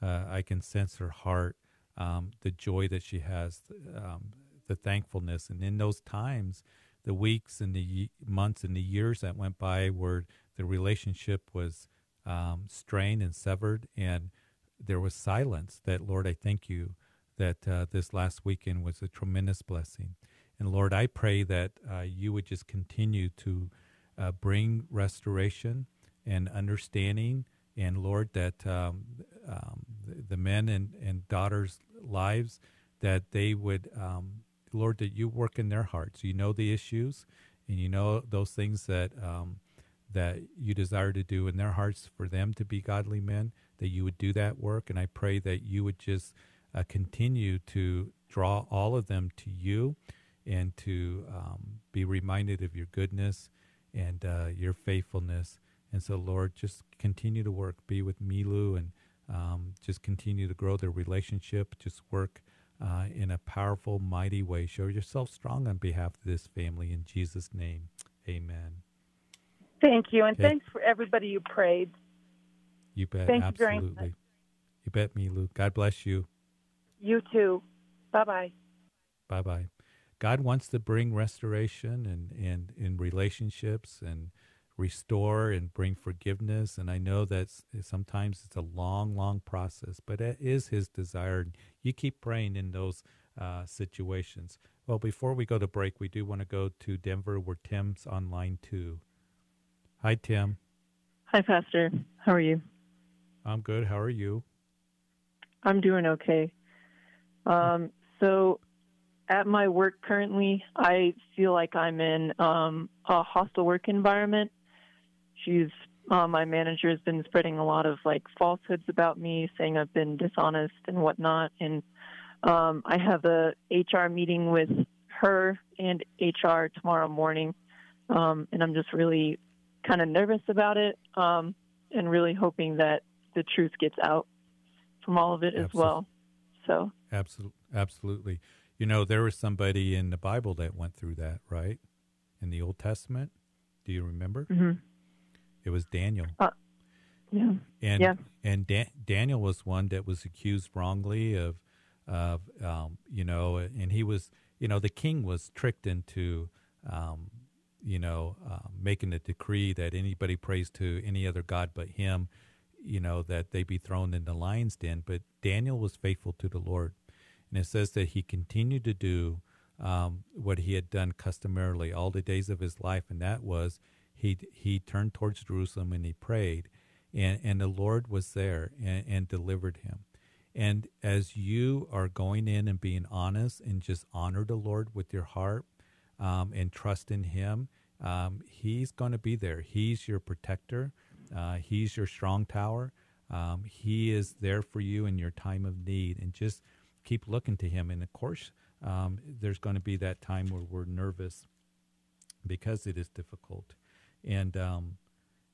[0.00, 1.56] uh, I can sense her heart,
[1.96, 3.62] um, the joy that she has,
[3.96, 4.32] um,
[4.68, 5.50] the thankfulness.
[5.50, 6.62] And in those times,
[7.04, 10.26] the weeks and the ye- months and the years that went by where
[10.56, 11.88] the relationship was
[12.26, 14.30] um, strained and severed and
[14.84, 16.94] there was silence, that, Lord, I thank you
[17.36, 20.14] that uh, this last weekend was a tremendous blessing.
[20.58, 23.70] And Lord, I pray that uh, you would just continue to
[24.18, 25.86] uh, bring restoration
[26.26, 27.44] and understanding.
[27.76, 29.04] And Lord, that um,
[29.48, 29.82] um,
[30.28, 32.60] the, men and, and daughters' lives,
[33.00, 36.24] that they would, um, Lord, that you work in their hearts.
[36.24, 37.24] You know the issues
[37.68, 39.12] and you know those things that.
[39.22, 39.60] Um,
[40.10, 43.88] that you desire to do in their hearts for them to be godly men, that
[43.88, 44.90] you would do that work.
[44.90, 46.34] And I pray that you would just
[46.74, 49.96] uh, continue to draw all of them to you
[50.46, 53.50] and to um, be reminded of your goodness
[53.94, 55.58] and uh, your faithfulness.
[55.92, 57.76] And so, Lord, just continue to work.
[57.86, 58.92] Be with Milu and
[59.28, 61.78] um, just continue to grow their relationship.
[61.78, 62.42] Just work
[62.80, 64.66] uh, in a powerful, mighty way.
[64.66, 66.92] Show yourself strong on behalf of this family.
[66.92, 67.88] In Jesus' name,
[68.28, 68.82] amen.
[69.80, 70.24] Thank you.
[70.24, 70.48] And okay.
[70.48, 71.90] thanks for everybody you prayed.
[72.98, 73.28] You bet.
[73.28, 73.76] Thank Absolutely.
[73.76, 74.14] You, very much.
[74.84, 75.54] you bet me, Luke.
[75.54, 76.26] God bless you.
[77.00, 77.62] You too.
[78.12, 78.52] Bye bye.
[79.28, 79.66] Bye bye.
[80.18, 84.30] God wants to bring restoration and, and in relationships and
[84.76, 86.76] restore and bring forgiveness.
[86.76, 87.50] And I know that
[87.82, 91.46] sometimes it's a long, long process, but it is His desire.
[91.80, 93.04] You keep praying in those
[93.40, 94.58] uh, situations.
[94.88, 98.08] Well, before we go to break, we do want to go to Denver where Tim's
[98.08, 98.98] online too.
[100.02, 100.56] Hi, Tim.
[101.26, 101.92] Hi, Pastor.
[102.16, 102.60] How are you?
[103.48, 103.86] I'm good.
[103.86, 104.42] How are you?
[105.62, 106.52] I'm doing okay.
[107.46, 108.60] Um, so,
[109.30, 114.50] at my work currently, I feel like I'm in um, a hostile work environment.
[115.44, 115.68] She's
[116.10, 119.92] uh, my manager has been spreading a lot of like falsehoods about me, saying I've
[119.94, 121.50] been dishonest and whatnot.
[121.58, 121.82] And
[122.42, 124.70] um, I have a HR meeting with
[125.20, 127.54] her and HR tomorrow morning,
[128.10, 129.38] um, and I'm just really
[129.86, 131.54] kind of nervous about it, um,
[131.90, 133.02] and really hoping that
[133.38, 134.26] the truth gets out
[135.04, 135.64] from all of it Absolutely.
[135.64, 136.06] as well.
[136.66, 138.40] So absolutely, absolutely.
[138.78, 141.78] You know, there was somebody in the Bible that went through that, right?
[142.42, 143.30] In the Old Testament.
[143.84, 144.46] Do you remember?
[144.50, 144.72] Mm-hmm.
[145.64, 146.26] It was Daniel.
[146.38, 146.50] Uh,
[147.30, 147.52] yeah.
[147.80, 148.14] And yeah.
[148.42, 151.56] and da- Daniel was one that was accused wrongly of
[152.06, 156.48] of um, you know, and he was you know the king was tricked into
[156.90, 157.30] um,
[157.84, 162.28] you know uh, making a decree that anybody prays to any other god but him,
[162.84, 165.02] you know that they be thrown in the lion's den.
[165.04, 166.94] But Daniel was faithful to the Lord,
[167.50, 169.40] and it says that he continued to do
[169.80, 173.78] um, what he had done customarily all the days of his life, and that was
[174.14, 176.68] he he turned towards Jerusalem and he prayed,
[177.14, 180.04] and and the Lord was there and, and delivered him.
[180.54, 185.12] And as you are going in and being honest and just honor the Lord with
[185.12, 185.64] your heart
[186.18, 187.68] um, and trust in Him,
[188.02, 189.60] um, He's going to be there.
[189.60, 190.92] He's your protector.
[191.36, 192.92] Uh, he's your strong tower.
[193.30, 196.62] Um, he is there for you in your time of need, and just
[197.04, 197.90] keep looking to Him.
[197.90, 201.46] And of course, um, there's going to be that time where we're nervous
[202.46, 203.74] because it is difficult.
[204.24, 204.96] And um,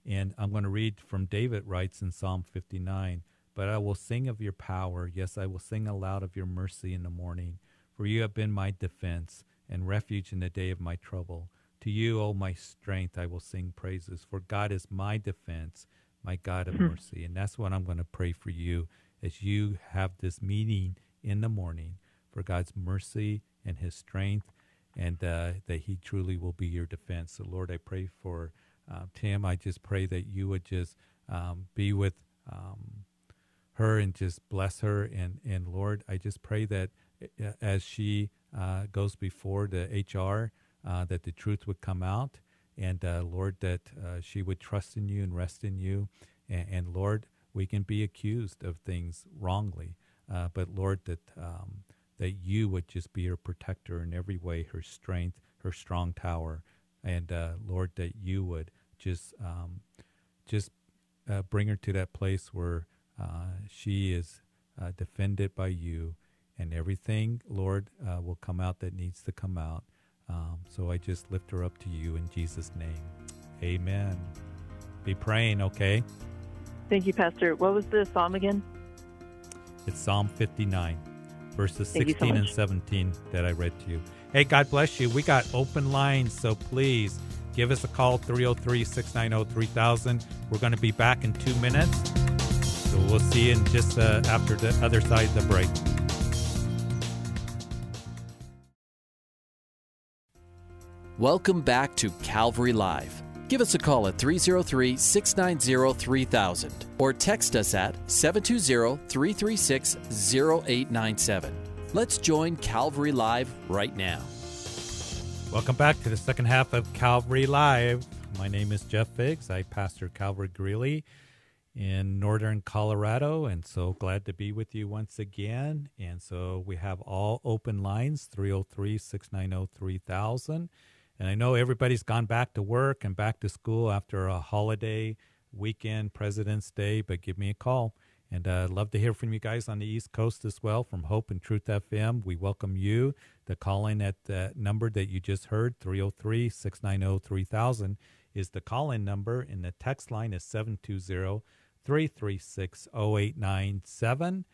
[0.07, 3.23] and I'm going to read from David writes in Psalm 59.
[3.55, 5.11] But I will sing of your power.
[5.13, 7.59] Yes, I will sing aloud of your mercy in the morning.
[7.97, 11.51] For you have been my defense and refuge in the day of my trouble.
[11.85, 14.25] To you, O my strength, I will sing praises.
[14.27, 15.87] For God is my defense,
[16.25, 16.87] my God of hmm.
[16.87, 17.25] mercy.
[17.25, 18.89] And that's what I'm going to pray for you
[19.23, 21.99] as you have this meeting in the morning
[22.33, 24.51] for God's mercy and his strength
[24.97, 27.33] and uh, that he truly will be your defense.
[27.33, 28.53] So, Lord, I pray for
[28.91, 29.45] uh, Tim.
[29.45, 30.97] I just pray that you would just
[31.29, 32.15] um, be with
[32.51, 33.05] um,
[33.75, 35.03] her and just bless her.
[35.03, 36.89] And, and Lord, I just pray that
[37.61, 40.51] as she uh, goes before the HR,
[40.87, 42.41] uh, that the truth would come out.
[42.77, 46.09] And uh, Lord, that uh, she would trust in you and rest in you.
[46.49, 49.97] And, and Lord, we can be accused of things wrongly.
[50.33, 51.85] Uh, but Lord, that um,
[52.19, 56.63] that you would just be her protector in every way, her strength, her strong tower,
[57.03, 59.81] and uh, Lord, that you would just um,
[60.47, 60.71] just
[61.51, 62.87] bring her to that place where
[63.69, 64.43] she is
[64.97, 66.15] defended by you,
[66.59, 69.85] and everything, Lord, uh, will come out that needs to come out.
[70.29, 73.03] Um, so I just lift her up to you in Jesus' name.
[73.63, 74.19] Amen.
[75.05, 76.03] Be praying, okay?
[76.89, 77.55] Thank you, Pastor.
[77.57, 78.63] What was the psalm again?
[79.87, 80.99] It's Psalm 59
[81.55, 84.01] verses Thank 16 so and 17 that I read to you.
[84.33, 85.09] Hey, God bless you.
[85.11, 87.19] We got open lines, so please
[87.55, 90.27] give us a call 303 690 3000.
[90.51, 92.13] We're going to be back in two minutes.
[92.91, 95.69] So we'll see you in just uh, after the other side of the break.
[101.21, 103.23] Welcome back to Calvary Live.
[103.47, 109.97] Give us a call at 303 690 3000 or text us at 720 336
[110.29, 111.55] 0897.
[111.93, 114.21] Let's join Calvary Live right now.
[115.53, 118.05] Welcome back to the second half of Calvary Live.
[118.37, 119.51] My name is Jeff Figs.
[119.51, 121.05] I pastor Calvary Greeley
[121.77, 125.91] in northern Colorado, and so glad to be with you once again.
[125.97, 130.69] And so we have all open lines 303 690 3000.
[131.25, 135.17] And I know everybody's gone back to work and back to school after a holiday
[135.55, 137.95] weekend, President's Day, but give me a call.
[138.31, 140.85] And uh, I'd love to hear from you guys on the East Coast as well
[140.85, 142.27] from Hope and Truth FM.
[142.27, 143.15] We welcome you
[143.47, 147.97] to call in at the number that you just heard, 303 690 3000
[148.35, 151.43] is the call in number, and the text line is 720
[151.87, 154.45] 336 0897.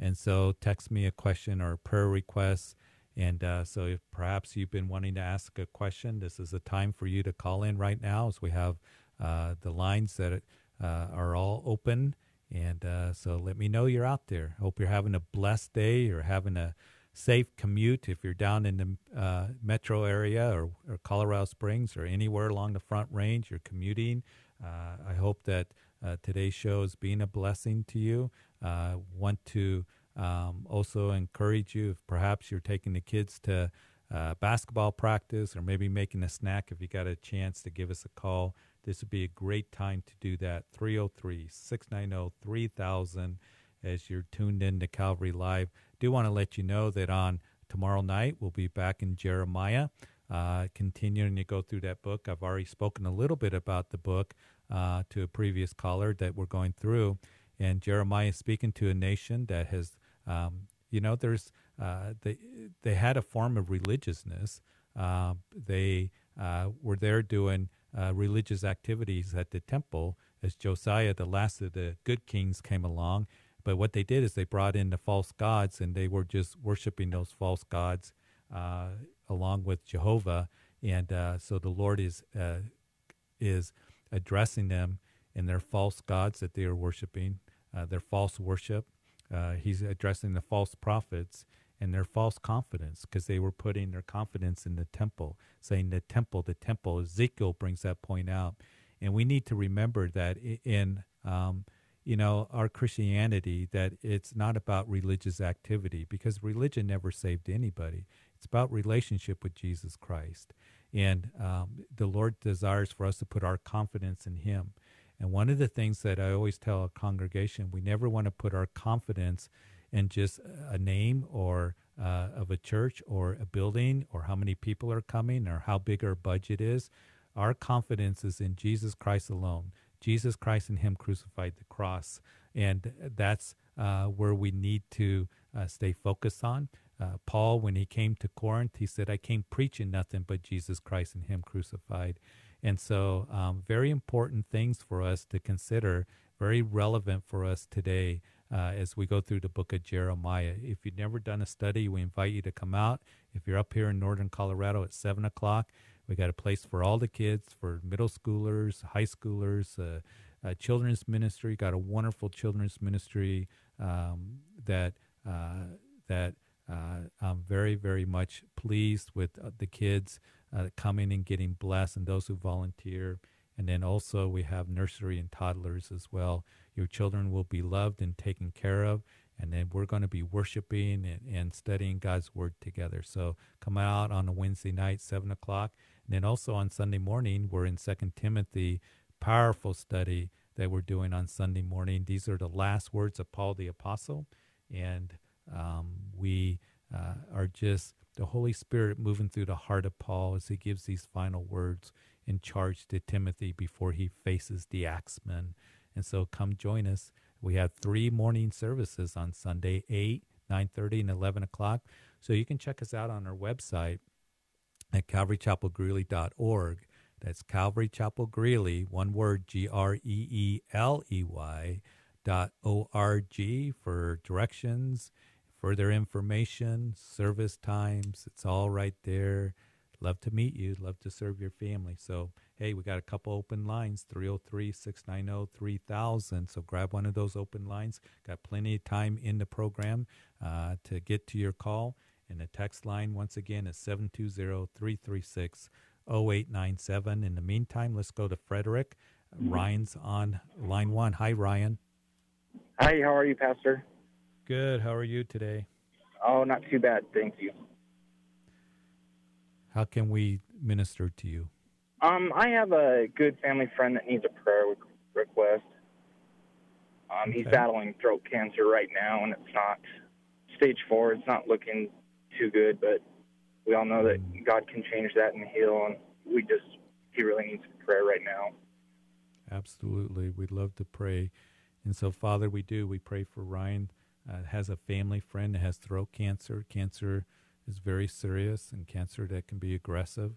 [0.00, 2.74] And so text me a question or a prayer request.
[3.16, 6.60] And uh, so if perhaps you've been wanting to ask a question, this is a
[6.60, 8.76] time for you to call in right now as we have
[9.18, 10.42] uh, the lines that
[10.82, 12.14] uh, are all open.
[12.52, 14.56] And uh, so let me know you're out there.
[14.60, 16.00] Hope you're having a blessed day.
[16.00, 16.74] You're having a
[17.14, 22.04] safe commute if you're down in the uh, metro area or, or, Colorado Springs or
[22.04, 23.50] anywhere along the Front Range.
[23.50, 24.22] You're commuting.
[24.62, 25.68] I hope that
[26.22, 28.30] today's show is being a blessing to you.
[28.62, 33.70] Want to um, also encourage you if perhaps you're taking the kids to
[34.14, 37.90] uh, basketball practice or maybe making a snack if you got a chance to give
[37.90, 38.54] us a call.
[38.84, 40.64] This would be a great time to do that.
[40.72, 43.38] 303 690 3000
[43.82, 45.70] as you're tuned in to Calvary Live.
[45.98, 49.88] Do want to let you know that on tomorrow night we'll be back in Jeremiah,
[50.30, 52.28] uh, continuing to go through that book.
[52.28, 54.34] I've already spoken a little bit about the book
[54.70, 57.18] uh, to a previous caller that we're going through,
[57.58, 62.38] and Jeremiah is speaking to a nation that has, um, you know, there's uh, they
[62.82, 64.60] they had a form of religiousness.
[64.98, 66.10] Uh, they
[66.40, 71.72] uh, were there doing uh, religious activities at the temple as Josiah, the last of
[71.72, 73.26] the good kings, came along
[73.64, 76.56] but what they did is they brought in the false gods and they were just
[76.56, 78.12] worshiping those false gods
[78.54, 78.90] uh,
[79.28, 80.48] along with Jehovah.
[80.84, 81.08] And
[81.40, 82.22] so the Lord is
[83.40, 83.72] is
[84.12, 84.98] addressing them
[85.34, 87.40] in their false gods that they are worshiping,
[87.76, 88.86] uh, their false worship.
[89.32, 91.44] Uh, he's addressing the false prophets
[91.80, 96.00] and their false confidence because they were putting their confidence in the temple, saying the
[96.00, 96.98] temple, the temple.
[96.98, 98.54] Ezekiel brings that point out.
[99.00, 101.64] And we need to remember that in um,
[102.06, 108.06] you know, our Christianity that it's not about religious activity because religion never saved anybody.
[108.36, 110.54] It's about relationship with Jesus Christ.
[110.94, 114.70] And um, the Lord desires for us to put our confidence in Him.
[115.18, 118.30] And one of the things that I always tell a congregation, we never want to
[118.30, 119.48] put our confidence
[119.92, 124.54] in just a name or uh, of a church or a building or how many
[124.54, 126.90] people are coming or how big our budget is.
[127.34, 129.72] Our confidence is in Jesus Christ alone.
[130.00, 132.20] Jesus Christ and Him crucified the cross.
[132.54, 136.68] And that's uh, where we need to uh, stay focused on.
[136.98, 140.80] Uh, Paul, when he came to Corinth, he said, I came preaching nothing but Jesus
[140.80, 142.18] Christ and Him crucified.
[142.62, 146.06] And so, um, very important things for us to consider,
[146.38, 150.54] very relevant for us today uh, as we go through the book of Jeremiah.
[150.62, 153.00] If you've never done a study, we invite you to come out.
[153.34, 155.70] If you're up here in northern Colorado at 7 o'clock,
[156.08, 160.00] we got a place for all the kids, for middle schoolers, high schoolers, uh,
[160.46, 161.56] uh, children's ministry.
[161.56, 163.48] Got a wonderful children's ministry
[163.80, 164.94] um, that
[165.28, 165.74] uh,
[166.06, 166.34] that
[166.70, 170.20] uh, I'm very very much pleased with the kids
[170.56, 173.18] uh, coming and getting blessed, and those who volunteer.
[173.58, 176.44] And then also we have nursery and toddlers as well.
[176.74, 179.02] Your children will be loved and taken care of
[179.38, 183.02] and then we're going to be worshiping and, and, studying God's Word together.
[183.04, 185.72] So come out on a Wednesday night, 7 o'clock,
[186.06, 188.80] and then also on Sunday morning, we're in Second Timothy,
[189.20, 192.04] powerful study that we're doing on Sunday morning.
[192.06, 194.26] These are the last words of Paul the Apostle,
[194.72, 195.14] and
[195.54, 196.58] um, we
[196.94, 200.84] uh, are just the Holy Spirit moving through the heart of Paul as he gives
[200.84, 201.92] these final words
[202.26, 205.54] in charge to Timothy before he faces the axeman.
[205.94, 207.12] And so come join us.
[207.40, 211.82] We have three morning services on Sunday, 8, 9.30, and 11 o'clock.
[212.20, 214.00] So you can check us out on our website,
[214.92, 216.78] at calvarychapelgreeley.org.
[217.20, 221.80] That's Calvary Chapel Greeley, one word, G R E E L E Y
[222.24, 225.10] dot O R G for directions,
[225.66, 228.22] further information, service times.
[228.28, 229.52] It's all right there.
[230.00, 230.76] Love to meet you.
[230.78, 231.96] Love to serve your family.
[231.98, 236.48] So, hey, we got a couple open lines 303 690 3000.
[236.48, 238.00] So, grab one of those open lines.
[238.24, 240.06] Got plenty of time in the program
[240.40, 241.96] uh, to get to your call.
[242.30, 245.68] And the text line, once again, is 720 336
[246.08, 247.24] 0897.
[247.24, 248.94] In the meantime, let's go to Frederick.
[249.36, 251.14] Ryan's on line one.
[251.14, 251.78] Hi, Ryan.
[252.78, 253.84] Hi, how are you, Pastor?
[254.46, 254.80] Good.
[254.80, 255.66] How are you today?
[256.24, 257.02] Oh, not too bad.
[257.12, 257.50] Thank you.
[259.74, 261.48] How can we minister to you?
[262.00, 264.64] Um, I have a good family friend that needs a prayer
[265.14, 265.64] request.
[267.10, 267.38] Um, okay.
[267.38, 269.78] He's battling throat cancer right now, and it's not
[270.56, 271.12] stage four.
[271.12, 271.88] It's not looking
[272.38, 273.02] too good, but
[273.66, 276.78] we all know that God can change that and heal, and we just
[277.12, 278.50] he really needs prayer right now.
[279.50, 281.30] Absolutely, we'd love to pray,
[281.84, 282.86] and so Father, we do.
[282.86, 283.90] We pray for Ryan.
[284.28, 286.64] Uh, has a family friend that has throat cancer.
[286.68, 287.26] Cancer
[287.68, 290.32] is very serious, and cancer that can be aggressive.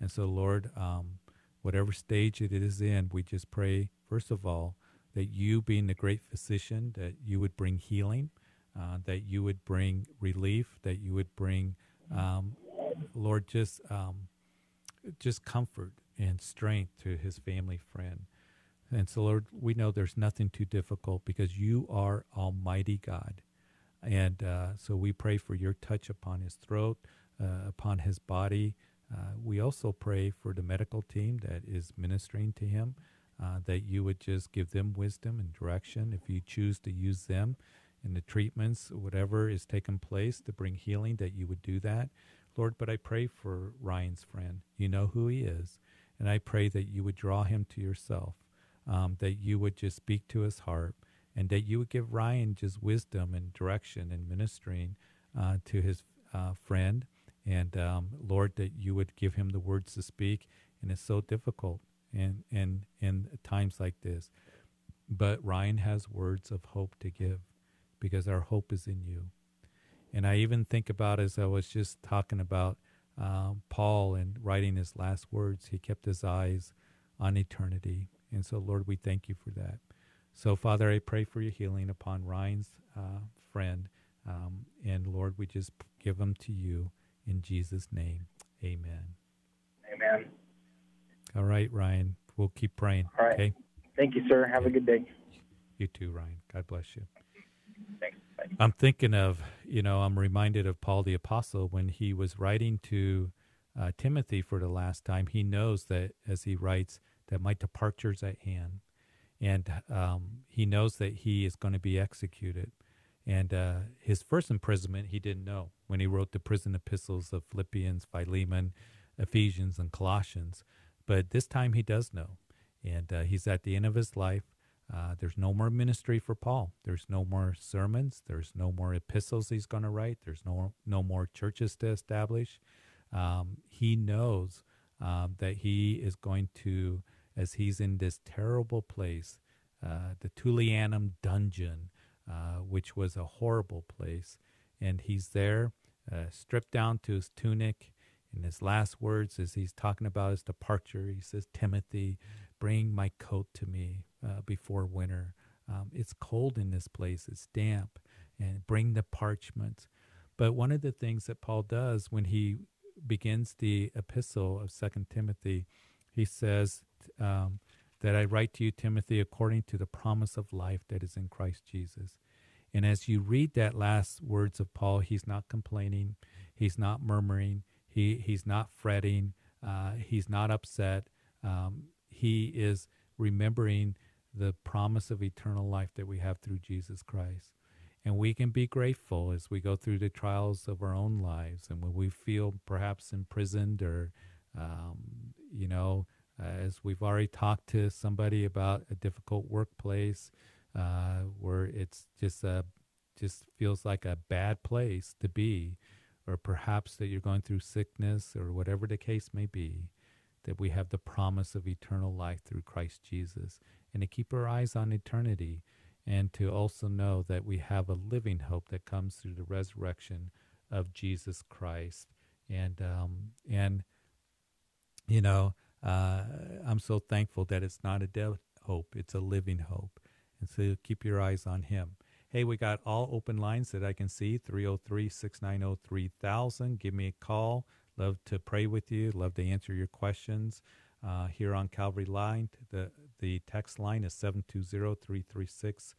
[0.00, 1.18] And so, Lord, um,
[1.62, 4.76] whatever stage it is in, we just pray first of all
[5.14, 8.30] that you, being the great physician, that you would bring healing,
[8.78, 11.76] uh, that you would bring relief, that you would bring,
[12.16, 12.56] um,
[13.14, 14.28] Lord, just um,
[15.18, 18.26] just comfort and strength to his family friend.
[18.94, 23.40] And so, Lord, we know there's nothing too difficult because you are Almighty God.
[24.02, 26.98] And uh, so we pray for your touch upon his throat,
[27.42, 28.74] uh, upon his body.
[29.12, 32.94] Uh, we also pray for the medical team that is ministering to him,
[33.42, 37.24] uh, that you would just give them wisdom and direction if you choose to use
[37.24, 37.56] them
[38.04, 42.08] in the treatments, whatever is taking place to bring healing, that you would do that.
[42.56, 44.62] Lord, but I pray for Ryan's friend.
[44.76, 45.78] You know who he is.
[46.18, 48.34] And I pray that you would draw him to yourself,
[48.88, 50.94] um, that you would just speak to his heart,
[51.36, 54.96] and that you would give Ryan just wisdom and direction and ministering
[55.38, 56.02] uh, to his
[56.34, 57.06] uh, friend.
[57.46, 60.48] And um, Lord, that you would give him the words to speak.
[60.80, 61.80] And it's so difficult
[62.12, 64.30] in, in, in times like this.
[65.08, 67.40] But Ryan has words of hope to give
[68.00, 69.26] because our hope is in you.
[70.12, 72.76] And I even think about as I was just talking about
[73.20, 76.72] um, Paul and writing his last words, he kept his eyes
[77.18, 78.08] on eternity.
[78.32, 79.78] And so, Lord, we thank you for that.
[80.34, 83.20] So, Father, I pray for your healing upon Ryan's uh,
[83.52, 83.88] friend.
[84.26, 85.70] Um, and Lord, we just
[86.02, 86.90] give them to you
[87.26, 88.26] in Jesus' name.
[88.64, 89.14] Amen.
[89.92, 90.26] Amen.
[91.36, 92.16] All right, Ryan.
[92.36, 93.08] We'll keep praying.
[93.18, 93.34] All right.
[93.34, 93.54] Okay.
[93.96, 94.46] Thank you, sir.
[94.46, 95.04] Have a good day.
[95.78, 96.38] You too, Ryan.
[96.52, 97.02] God bless you.
[98.00, 98.16] Thanks.
[98.36, 98.44] Bye.
[98.58, 102.80] I'm thinking of, you know, I'm reminded of Paul the Apostle when he was writing
[102.84, 103.32] to
[103.78, 105.26] uh, Timothy for the last time.
[105.26, 107.00] He knows that as he writes,
[107.32, 108.80] that my departure's at hand.
[109.40, 112.72] And um, he knows that he is going to be executed.
[113.26, 117.44] And uh, his first imprisonment, he didn't know when he wrote the prison epistles of
[117.50, 118.74] Philippians, Philemon,
[119.18, 120.62] Ephesians, and Colossians.
[121.06, 122.36] But this time he does know.
[122.84, 124.52] And uh, he's at the end of his life.
[124.92, 126.74] Uh, there's no more ministry for Paul.
[126.84, 128.20] There's no more sermons.
[128.26, 130.18] There's no more epistles he's going to write.
[130.26, 132.60] There's no no more churches to establish.
[133.10, 134.62] Um, he knows
[135.00, 137.02] um, that he is going to,
[137.36, 139.38] as he's in this terrible place,
[139.84, 141.90] uh, the Tullianum dungeon,
[142.30, 144.38] uh, which was a horrible place,
[144.80, 145.72] and he's there,
[146.10, 147.92] uh, stripped down to his tunic.
[148.34, 152.18] In his last words, as he's talking about his departure, he says, "Timothy,
[152.58, 155.34] bring my coat to me." uh, before winter.
[155.68, 157.98] Um, it's cold in this place, it's damp,
[158.38, 159.88] and bring the parchment.
[160.36, 162.58] But one of the things that Paul does when he
[163.06, 165.66] begins the epistle of Second Timothy,
[166.14, 166.82] he says
[167.20, 167.60] um,
[168.00, 171.28] that I write to you, Timothy, according to the promise of life that is in
[171.28, 172.18] Christ Jesus.
[172.74, 176.16] And as you read that last words of Paul, he's not complaining,
[176.54, 179.34] he's not murmuring, he he's not fretting,
[179.66, 181.08] uh, he's not upset.
[181.44, 182.88] Um, he is
[183.18, 183.94] remembering
[184.34, 187.52] the promise of eternal life that we have through Jesus Christ.
[188.04, 191.68] And we can be grateful as we go through the trials of our own lives
[191.70, 194.12] and when we feel perhaps imprisoned or,
[194.58, 196.06] um, you know,
[196.42, 200.30] as we've already talked to somebody about a difficult workplace
[200.76, 202.64] uh, where it's just a,
[203.18, 205.76] just feels like a bad place to be,
[206.26, 209.88] or perhaps that you're going through sickness or whatever the case may be,
[210.44, 213.60] that we have the promise of eternal life through Christ Jesus
[213.92, 215.62] and to keep our eyes on eternity
[216.06, 220.30] and to also know that we have a living hope that comes through the resurrection
[220.70, 222.08] of Jesus Christ.
[222.48, 223.16] And, um,
[223.48, 223.84] and
[225.06, 226.22] you know, uh,
[226.66, 230.00] I'm so thankful that it's not a dead hope, it's a living hope.
[230.40, 231.96] And so keep your eyes on Him.
[232.30, 236.78] Hey, we got all open lines that I can see 303 690 3000.
[236.78, 237.66] Give me a call.
[237.96, 240.62] Love to pray with you, love to answer your questions
[241.06, 242.48] uh, here on Calvary Live.
[242.70, 245.94] The, the text line is 720 336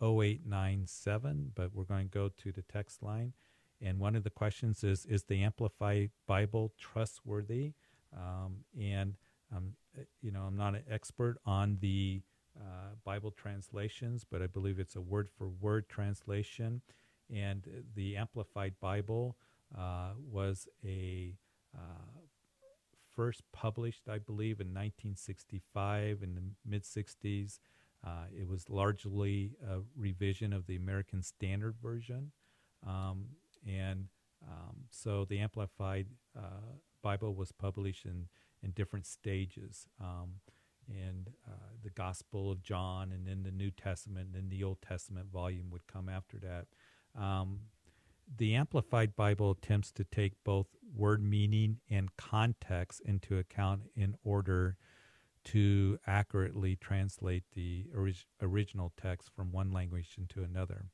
[0.00, 3.32] 0897, but we're going to go to the text line.
[3.80, 7.74] And one of the questions is Is the Amplified Bible trustworthy?
[8.16, 9.14] Um, and,
[9.54, 9.72] um,
[10.22, 12.22] you know, I'm not an expert on the
[12.58, 16.82] uh, Bible translations, but I believe it's a word for word translation.
[17.34, 19.36] And the Amplified Bible
[19.76, 21.34] uh, was a
[21.74, 22.20] uh,
[23.14, 27.58] first published, I believe, in 1965 in the mid 60s.
[28.06, 32.30] Uh, it was largely a revision of the American Standard Version.
[32.86, 33.26] Um,
[33.66, 34.06] and
[34.46, 36.06] um, so the Amplified
[36.36, 38.28] uh, Bible was published in,
[38.62, 39.86] in different stages.
[40.00, 40.40] Um,
[40.88, 44.80] and uh, the Gospel of John, and then the New Testament, and then the Old
[44.80, 46.66] Testament volume would come after that.
[47.20, 47.60] Um,
[48.36, 54.76] the Amplified Bible attempts to take both word meaning and context into account in order
[55.44, 60.86] to accurately translate the orig- original text from one language into another.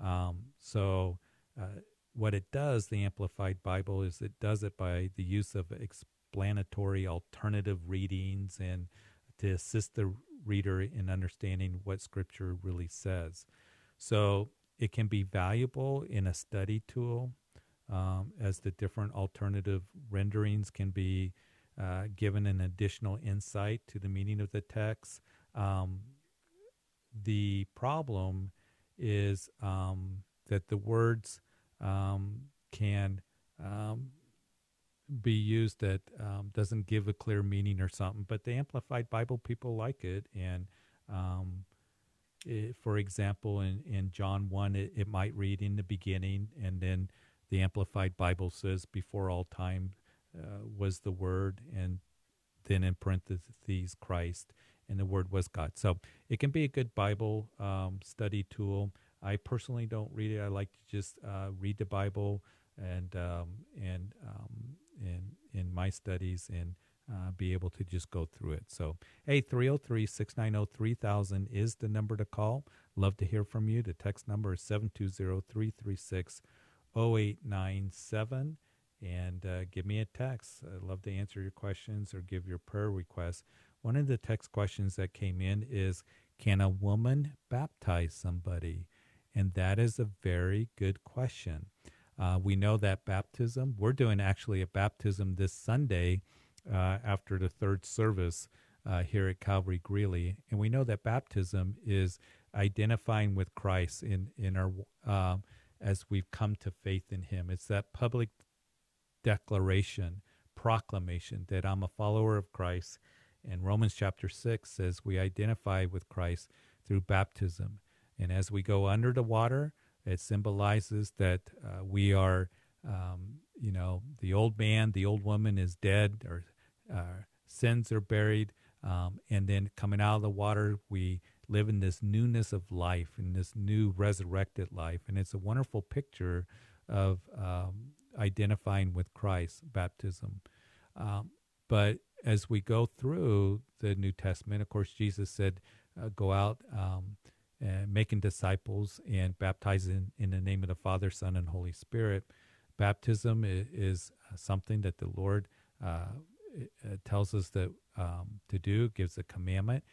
[0.00, 1.18] Um, so,
[1.60, 1.80] uh,
[2.14, 7.06] what it does, the Amplified Bible, is it does it by the use of explanatory
[7.06, 8.88] alternative readings and
[9.38, 10.12] to assist the
[10.44, 13.46] reader in understanding what Scripture really says.
[13.98, 17.32] So, it can be valuable in a study tool
[17.90, 21.32] um, as the different alternative renderings can be
[21.80, 25.20] uh, given an additional insight to the meaning of the text.
[25.54, 26.00] Um,
[27.22, 28.52] the problem
[28.98, 31.40] is um, that the words
[31.80, 33.20] um, can
[33.64, 34.10] um,
[35.22, 38.24] be used that um, doesn't give a clear meaning or something.
[38.28, 40.66] But the Amplified Bible people like it, and
[42.46, 46.80] it, for example, in, in John 1, it, it, might read in the beginning, and
[46.80, 47.10] then
[47.50, 49.94] the Amplified Bible says, before all time
[50.38, 51.98] uh, was the Word, and
[52.64, 54.52] then in parentheses, Christ,
[54.88, 55.72] and the Word was God.
[55.74, 55.98] So
[56.28, 58.92] it can be a good Bible um, study tool.
[59.22, 60.40] I personally don't read it.
[60.40, 62.42] I like to just uh, read the Bible
[62.76, 63.48] and um,
[63.80, 66.74] and um, in in my studies and
[67.10, 68.64] uh, be able to just go through it.
[68.68, 72.64] So, hey, 303 690 3000 is the number to call.
[72.96, 73.82] Love to hear from you.
[73.82, 76.42] The text number is 720 336
[76.94, 78.56] 0897.
[79.00, 80.64] And uh, give me a text.
[80.64, 83.44] I'd love to answer your questions or give your prayer requests.
[83.82, 86.02] One of the text questions that came in is
[86.38, 88.86] Can a woman baptize somebody?
[89.34, 91.66] And that is a very good question.
[92.18, 96.22] Uh, we know that baptism, we're doing actually a baptism this Sunday
[96.70, 98.48] uh, after the third service
[98.84, 102.18] uh, here at Calvary Greeley, and we know that baptism is
[102.54, 104.72] identifying with Christ in in our
[105.06, 105.36] uh,
[105.80, 107.50] as we've come to faith in Him.
[107.50, 108.30] It's that public
[109.22, 110.22] declaration,
[110.54, 112.98] proclamation that I'm a follower of Christ.
[113.48, 116.50] And Romans chapter six says we identify with Christ
[116.86, 117.80] through baptism,
[118.18, 119.72] and as we go under the water,
[120.04, 122.50] it symbolizes that uh, we are.
[122.86, 126.44] Um, you know, the old man, the old woman is dead or
[126.94, 128.52] our sins are buried,
[128.84, 133.08] um, and then coming out of the water, we live in this newness of life,
[133.18, 136.46] in this new resurrected life, and it's a wonderful picture
[136.88, 140.40] of um, identifying with Christ, baptism.
[140.96, 141.30] Um,
[141.68, 145.60] but as we go through the New Testament, of course, Jesus said,
[146.00, 147.16] uh, "Go out." Um,
[147.60, 152.24] and making disciples and baptizing in the name of the Father, Son, and Holy Spirit.
[152.76, 155.48] Baptism is, is something that the Lord
[155.84, 156.06] uh,
[157.04, 159.84] tells us that um, to do, gives a commandment.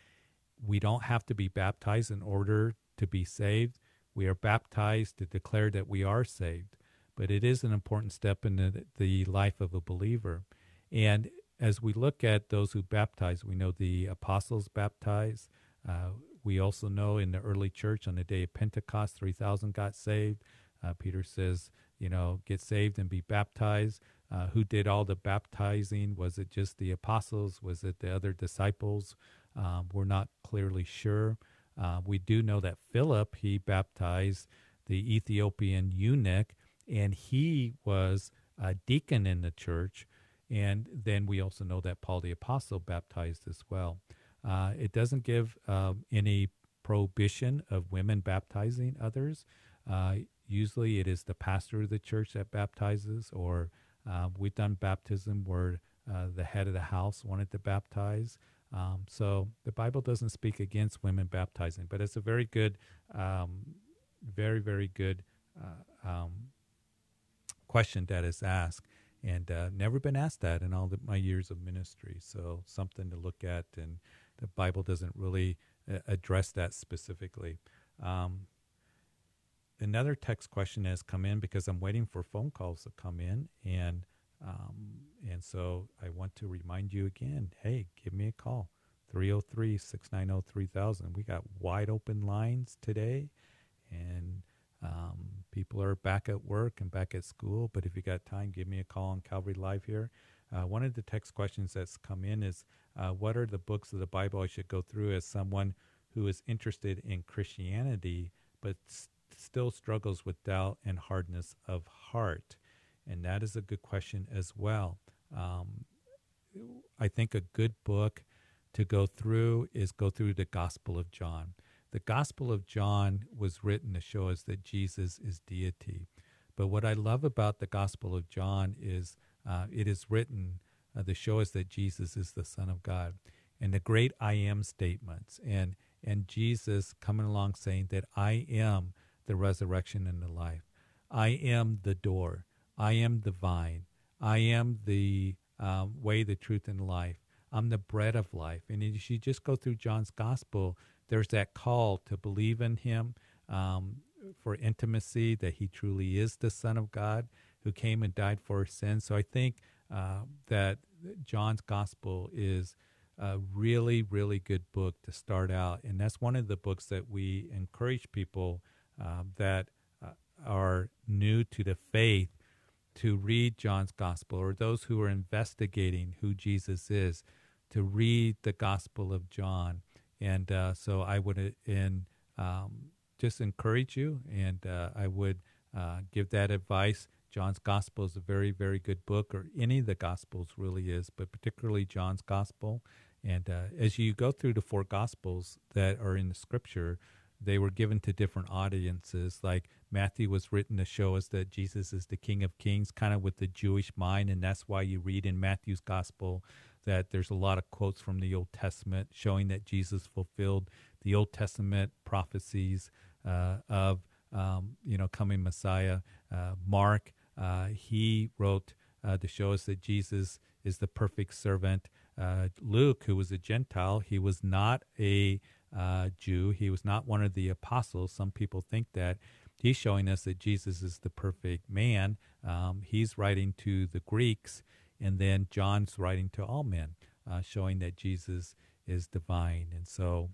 [0.66, 3.80] We don't have to be baptized in order to be saved.
[4.14, 6.78] We are baptized to declare that we are saved,
[7.18, 10.44] but it is an important step in the, the life of a believer.
[10.92, 15.50] And as we look at those who baptize, we know the apostles baptized.
[15.88, 16.12] Uh,
[16.46, 20.44] we also know in the early church on the day of Pentecost, 3,000 got saved.
[20.84, 24.04] Uh, Peter says, you know, get saved and be baptized.
[24.32, 26.16] Uh, who did all the baptizing?
[26.16, 27.62] Was it just the apostles?
[27.62, 29.16] Was it the other disciples?
[29.56, 31.38] Um, we're not clearly sure.
[31.82, 34.48] Uh, we do know that Philip, he baptized
[34.86, 36.54] the Ethiopian eunuch,
[36.88, 38.32] and he was
[38.62, 40.08] a deacon in the church.
[40.50, 43.98] And then we also know that Paul the Apostle baptized as well.
[44.48, 46.50] Uh, it doesn't give um, any
[46.84, 49.46] prohibition of women baptizing others.
[49.90, 50.16] Uh,
[50.48, 53.70] usually it is the pastor of the church that baptizes, or
[54.10, 55.80] uh, we've done baptism where
[56.12, 58.38] uh, the head of the house wanted to baptize.
[58.72, 62.78] Um, so the Bible doesn't speak against women baptizing, but it's a very good,
[63.14, 63.62] um,
[64.36, 65.24] very, very good
[65.60, 66.32] uh, um,
[67.68, 68.88] question that is asked.
[69.24, 72.18] And uh, never been asked that in all the, my years of ministry.
[72.20, 73.98] So something to look at, and
[74.38, 75.58] the Bible doesn't really
[75.92, 77.58] uh, address that specifically.
[78.02, 78.42] Um,
[79.80, 83.50] another text question has come in because I'm waiting for phone calls to come in,
[83.64, 84.06] and
[84.46, 87.52] um, and so I want to remind you again.
[87.62, 88.70] Hey, give me a call.
[89.14, 91.16] 303-690-3000.
[91.16, 93.30] We got wide open lines today,
[93.92, 94.42] and
[94.84, 95.18] um,
[95.52, 97.70] people are back at work and back at school.
[97.74, 100.12] But if you got time, give me a call on Calvary Live here.
[100.56, 102.64] Uh, one of the text questions that's come in is,
[102.98, 105.76] uh, what are the books of the Bible I should go through as someone
[106.14, 108.32] who is interested in Christianity
[108.62, 108.78] but
[109.36, 112.56] still struggles with doubt and hardness of heart?
[113.06, 115.00] And that is a good question as well.
[115.36, 115.86] Um,
[116.98, 118.24] I think a good book
[118.74, 121.54] to go through is go through the Gospel of John.
[121.92, 126.08] The Gospel of John was written to show us that Jesus is deity.
[126.56, 129.18] But what I love about the Gospel of John is
[129.48, 130.60] uh, it is written
[130.98, 133.16] uh, to show us that Jesus is the Son of God.
[133.62, 138.94] and the great I am statements and and Jesus coming along saying that I am
[139.26, 140.64] the resurrection and the life.
[141.10, 142.46] I am the door.
[142.78, 143.86] I am the vine.
[144.22, 147.18] I am the um, way, the truth, and life.
[147.52, 148.64] I'm the bread of life.
[148.70, 150.78] And as you just go through John's gospel,
[151.10, 153.16] there's that call to believe in him
[153.50, 153.98] um,
[154.44, 157.28] for intimacy, that he truly is the Son of God
[157.66, 159.04] who came and died for our sins.
[159.04, 159.56] So I think
[159.94, 160.78] uh, that
[161.26, 162.76] John's gospel is
[163.18, 165.82] a really, really good book to start out.
[165.84, 168.62] And that's one of the books that we encourage people
[169.04, 169.68] uh, that
[170.04, 170.12] uh,
[170.46, 172.30] are new to the faith
[172.96, 177.24] to read John's gospel, or those who are investigating who Jesus is,
[177.72, 179.82] to read the Gospel of John.
[180.22, 185.40] And uh, so I would uh, um, just encourage you, and uh, I would
[185.76, 187.10] uh, give that advice.
[187.36, 191.10] John's Gospel is a very, very good book, or any of the Gospels really is,
[191.10, 192.82] but particularly John's Gospel.
[193.26, 196.98] And uh, as you go through the four Gospels that are in the Scripture,
[197.42, 199.40] they were given to different audiences.
[199.44, 203.14] Like Matthew was written to show us that Jesus is the King of Kings, kind
[203.14, 206.42] of with the Jewish mind, and that's why you read in Matthew's Gospel
[206.86, 210.70] that there's a lot of quotes from the Old Testament showing that Jesus fulfilled
[211.02, 212.90] the Old Testament prophecies
[213.28, 214.00] uh, of
[214.32, 216.00] um, you know coming Messiah.
[216.34, 218.74] Uh, Mark uh, he wrote
[219.04, 221.90] uh, to show us that Jesus is the perfect servant.
[222.20, 225.42] Uh, Luke, who was a Gentile, he was not a
[225.78, 226.52] uh, Jew.
[226.52, 228.12] He was not one of the apostles.
[228.12, 229.18] Some people think that.
[229.58, 232.18] He's showing us that Jesus is the perfect man.
[232.46, 234.64] Um, he's writing to the Greeks,
[235.00, 236.96] and then John's writing to all men,
[237.30, 238.56] uh, showing that Jesus
[238.86, 239.68] is divine.
[239.74, 240.30] And so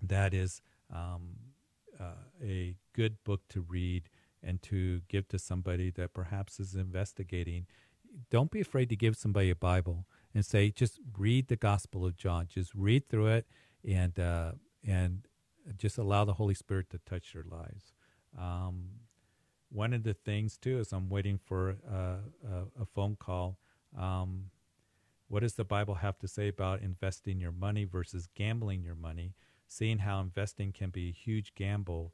[0.00, 0.62] that is
[0.94, 1.36] um,
[1.98, 4.08] uh, a good book to read
[4.42, 7.66] and to give to somebody that perhaps is investigating.
[8.30, 12.16] Don't be afraid to give somebody a Bible and say, just read the Gospel of
[12.16, 12.46] John.
[12.48, 13.46] Just read through it
[13.86, 14.52] and uh,
[14.86, 15.26] and
[15.76, 17.92] just allow the Holy Spirit to touch their lives.
[18.38, 18.90] Um,
[19.70, 22.18] one of the things too is I'm waiting for a,
[22.48, 23.58] a, a phone call.
[23.96, 24.46] Um,
[25.28, 29.34] what does the Bible have to say about investing your money versus gambling your money?
[29.68, 32.12] Seeing how investing can be a huge gamble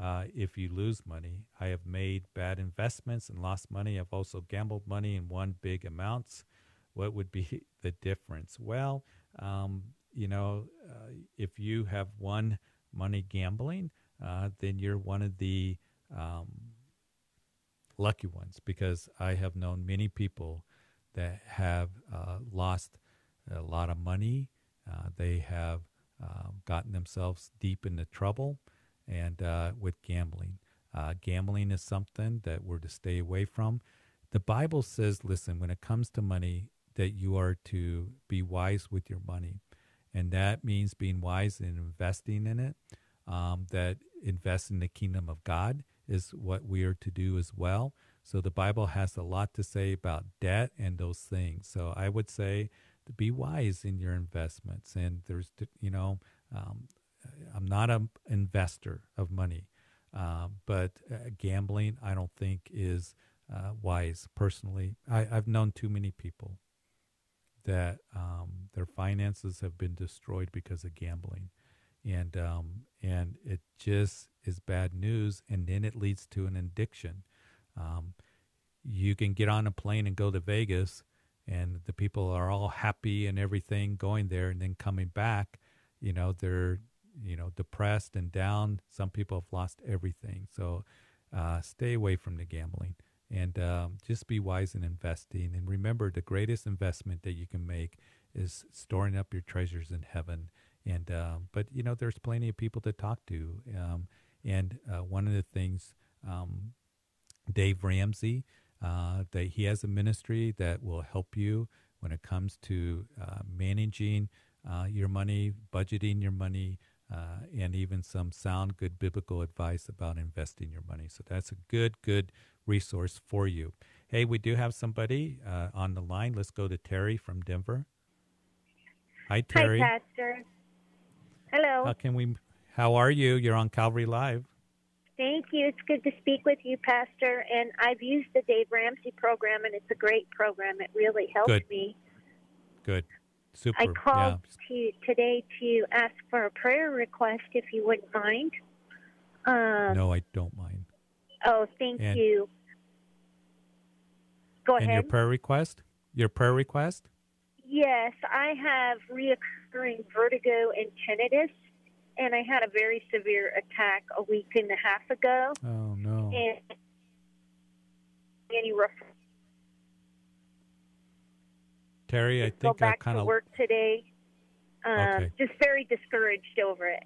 [0.00, 1.44] uh, if you lose money.
[1.60, 3.98] I have made bad investments and lost money.
[3.98, 6.44] I've also gambled money and won big amounts.
[6.94, 8.58] What would be the difference?
[8.58, 9.04] Well,
[9.38, 9.82] um,
[10.12, 12.58] you know, uh, if you have won
[12.92, 13.90] money gambling,
[14.24, 15.76] uh, then you're one of the
[16.16, 16.46] um,
[17.98, 20.64] lucky ones because I have known many people
[21.14, 22.98] that have uh, lost
[23.50, 24.48] a lot of money.
[24.90, 25.80] Uh, they have
[26.22, 28.58] uh, gotten themselves deep into trouble
[29.08, 30.58] and uh, with gambling.
[31.20, 33.80] gambling is something that we're to stay away from.
[34.32, 38.88] The Bible says, listen, when it comes to money, that you are to be wise
[38.90, 39.60] with your money
[40.16, 42.74] and that means being wise in investing in it.
[43.28, 47.52] Um, that invest in the kingdom of God is what we are to do as
[47.54, 47.92] well.
[48.22, 51.68] So the Bible has a lot to say about debt and those things.
[51.68, 52.70] So I would say
[53.16, 54.94] be wise in your investments.
[54.96, 55.50] And there's,
[55.80, 56.18] you know,
[56.54, 56.88] um,
[57.54, 59.68] I'm not an investor of money,
[60.16, 63.14] uh, but uh, gambling I don't think is
[63.52, 64.28] uh, wise.
[64.34, 66.58] Personally, I, I've known too many people
[67.64, 71.50] that um, their finances have been destroyed because of gambling,
[72.04, 75.42] and um, and it just is bad news.
[75.48, 77.22] And then it leads to an addiction.
[77.76, 78.14] Um,
[78.84, 81.02] you can get on a plane and go to Vegas,
[81.46, 85.58] and the people are all happy and everything going there, and then coming back,
[86.00, 86.80] you know they're
[87.24, 88.80] you know depressed and down.
[88.88, 90.48] Some people have lost everything.
[90.54, 90.84] So
[91.36, 92.94] uh, stay away from the gambling
[93.30, 95.52] and um, just be wise in investing.
[95.54, 97.98] And remember, the greatest investment that you can make
[98.34, 100.50] is storing up your treasures in heaven.
[100.84, 103.60] And um, but you know, there's plenty of people to talk to.
[103.76, 104.08] Um,
[104.44, 105.94] and uh, one of the things,
[106.26, 106.72] um,
[107.52, 108.44] Dave Ramsey,
[108.84, 111.68] uh, that he has a ministry that will help you
[112.00, 114.28] when it comes to uh, managing
[114.68, 116.78] uh, your money, budgeting your money.
[117.12, 121.06] Uh, and even some sound good biblical advice about investing your money.
[121.08, 122.32] So that's a good, good
[122.66, 123.72] resource for you.
[124.08, 126.32] Hey, we do have somebody uh, on the line.
[126.32, 127.86] Let's go to Terry from Denver.
[129.28, 129.80] Hi, Terry.
[129.80, 130.42] Hi, Pastor.
[131.52, 131.84] Hello.
[131.84, 132.36] How can we?
[132.74, 133.36] How are you?
[133.36, 134.44] You're on Calvary Live.
[135.16, 135.68] Thank you.
[135.68, 137.44] It's good to speak with you, Pastor.
[137.52, 140.76] And I've used the Dave Ramsey program, and it's a great program.
[140.80, 141.64] It really helped good.
[141.70, 141.96] me.
[142.84, 143.04] Good.
[143.56, 143.82] Super.
[143.82, 144.90] I called yeah.
[144.92, 148.52] to today to ask for a prayer request, if you wouldn't mind.
[149.46, 150.84] Um, no, I don't mind.
[151.44, 152.48] Oh, thank and, you.
[154.66, 154.94] Go and ahead.
[154.94, 155.82] your prayer request?
[156.14, 157.08] Your prayer request?
[157.64, 161.50] Yes, I have reoccurring vertigo and tinnitus,
[162.18, 165.52] and I had a very severe attack a week and a half ago.
[165.64, 166.30] Oh no.
[166.34, 166.58] And
[168.50, 168.90] any ref-
[172.08, 174.04] Terry, I think I kind of work today.
[174.84, 175.32] Um, Okay.
[175.38, 177.02] Just very discouraged over it.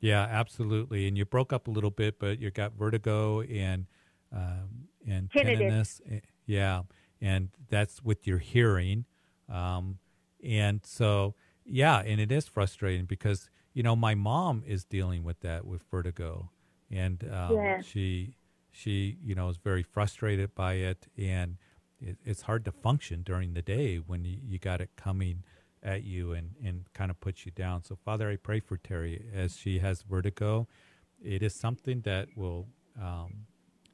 [0.00, 1.06] Yeah, absolutely.
[1.08, 3.86] And you broke up a little bit, but you got vertigo and
[4.32, 6.00] um, and Tinnitus.
[6.10, 6.82] Eh, Yeah,
[7.20, 9.04] and that's with your hearing.
[9.48, 9.98] Um,
[10.42, 15.40] and so, yeah, and it is frustrating because you know my mom is dealing with
[15.40, 16.50] that with vertigo,
[16.90, 17.80] and um, Yeah.
[17.80, 18.36] she
[18.70, 21.56] she you know is very frustrated by it, and
[22.04, 25.42] it, it's hard to function during the day when you, you got it coming
[25.82, 27.82] at you and, and kind of puts you down.
[27.84, 30.66] So, Father, I pray for Terry as she has vertigo.
[31.22, 32.66] It is something that will,
[33.00, 33.46] um,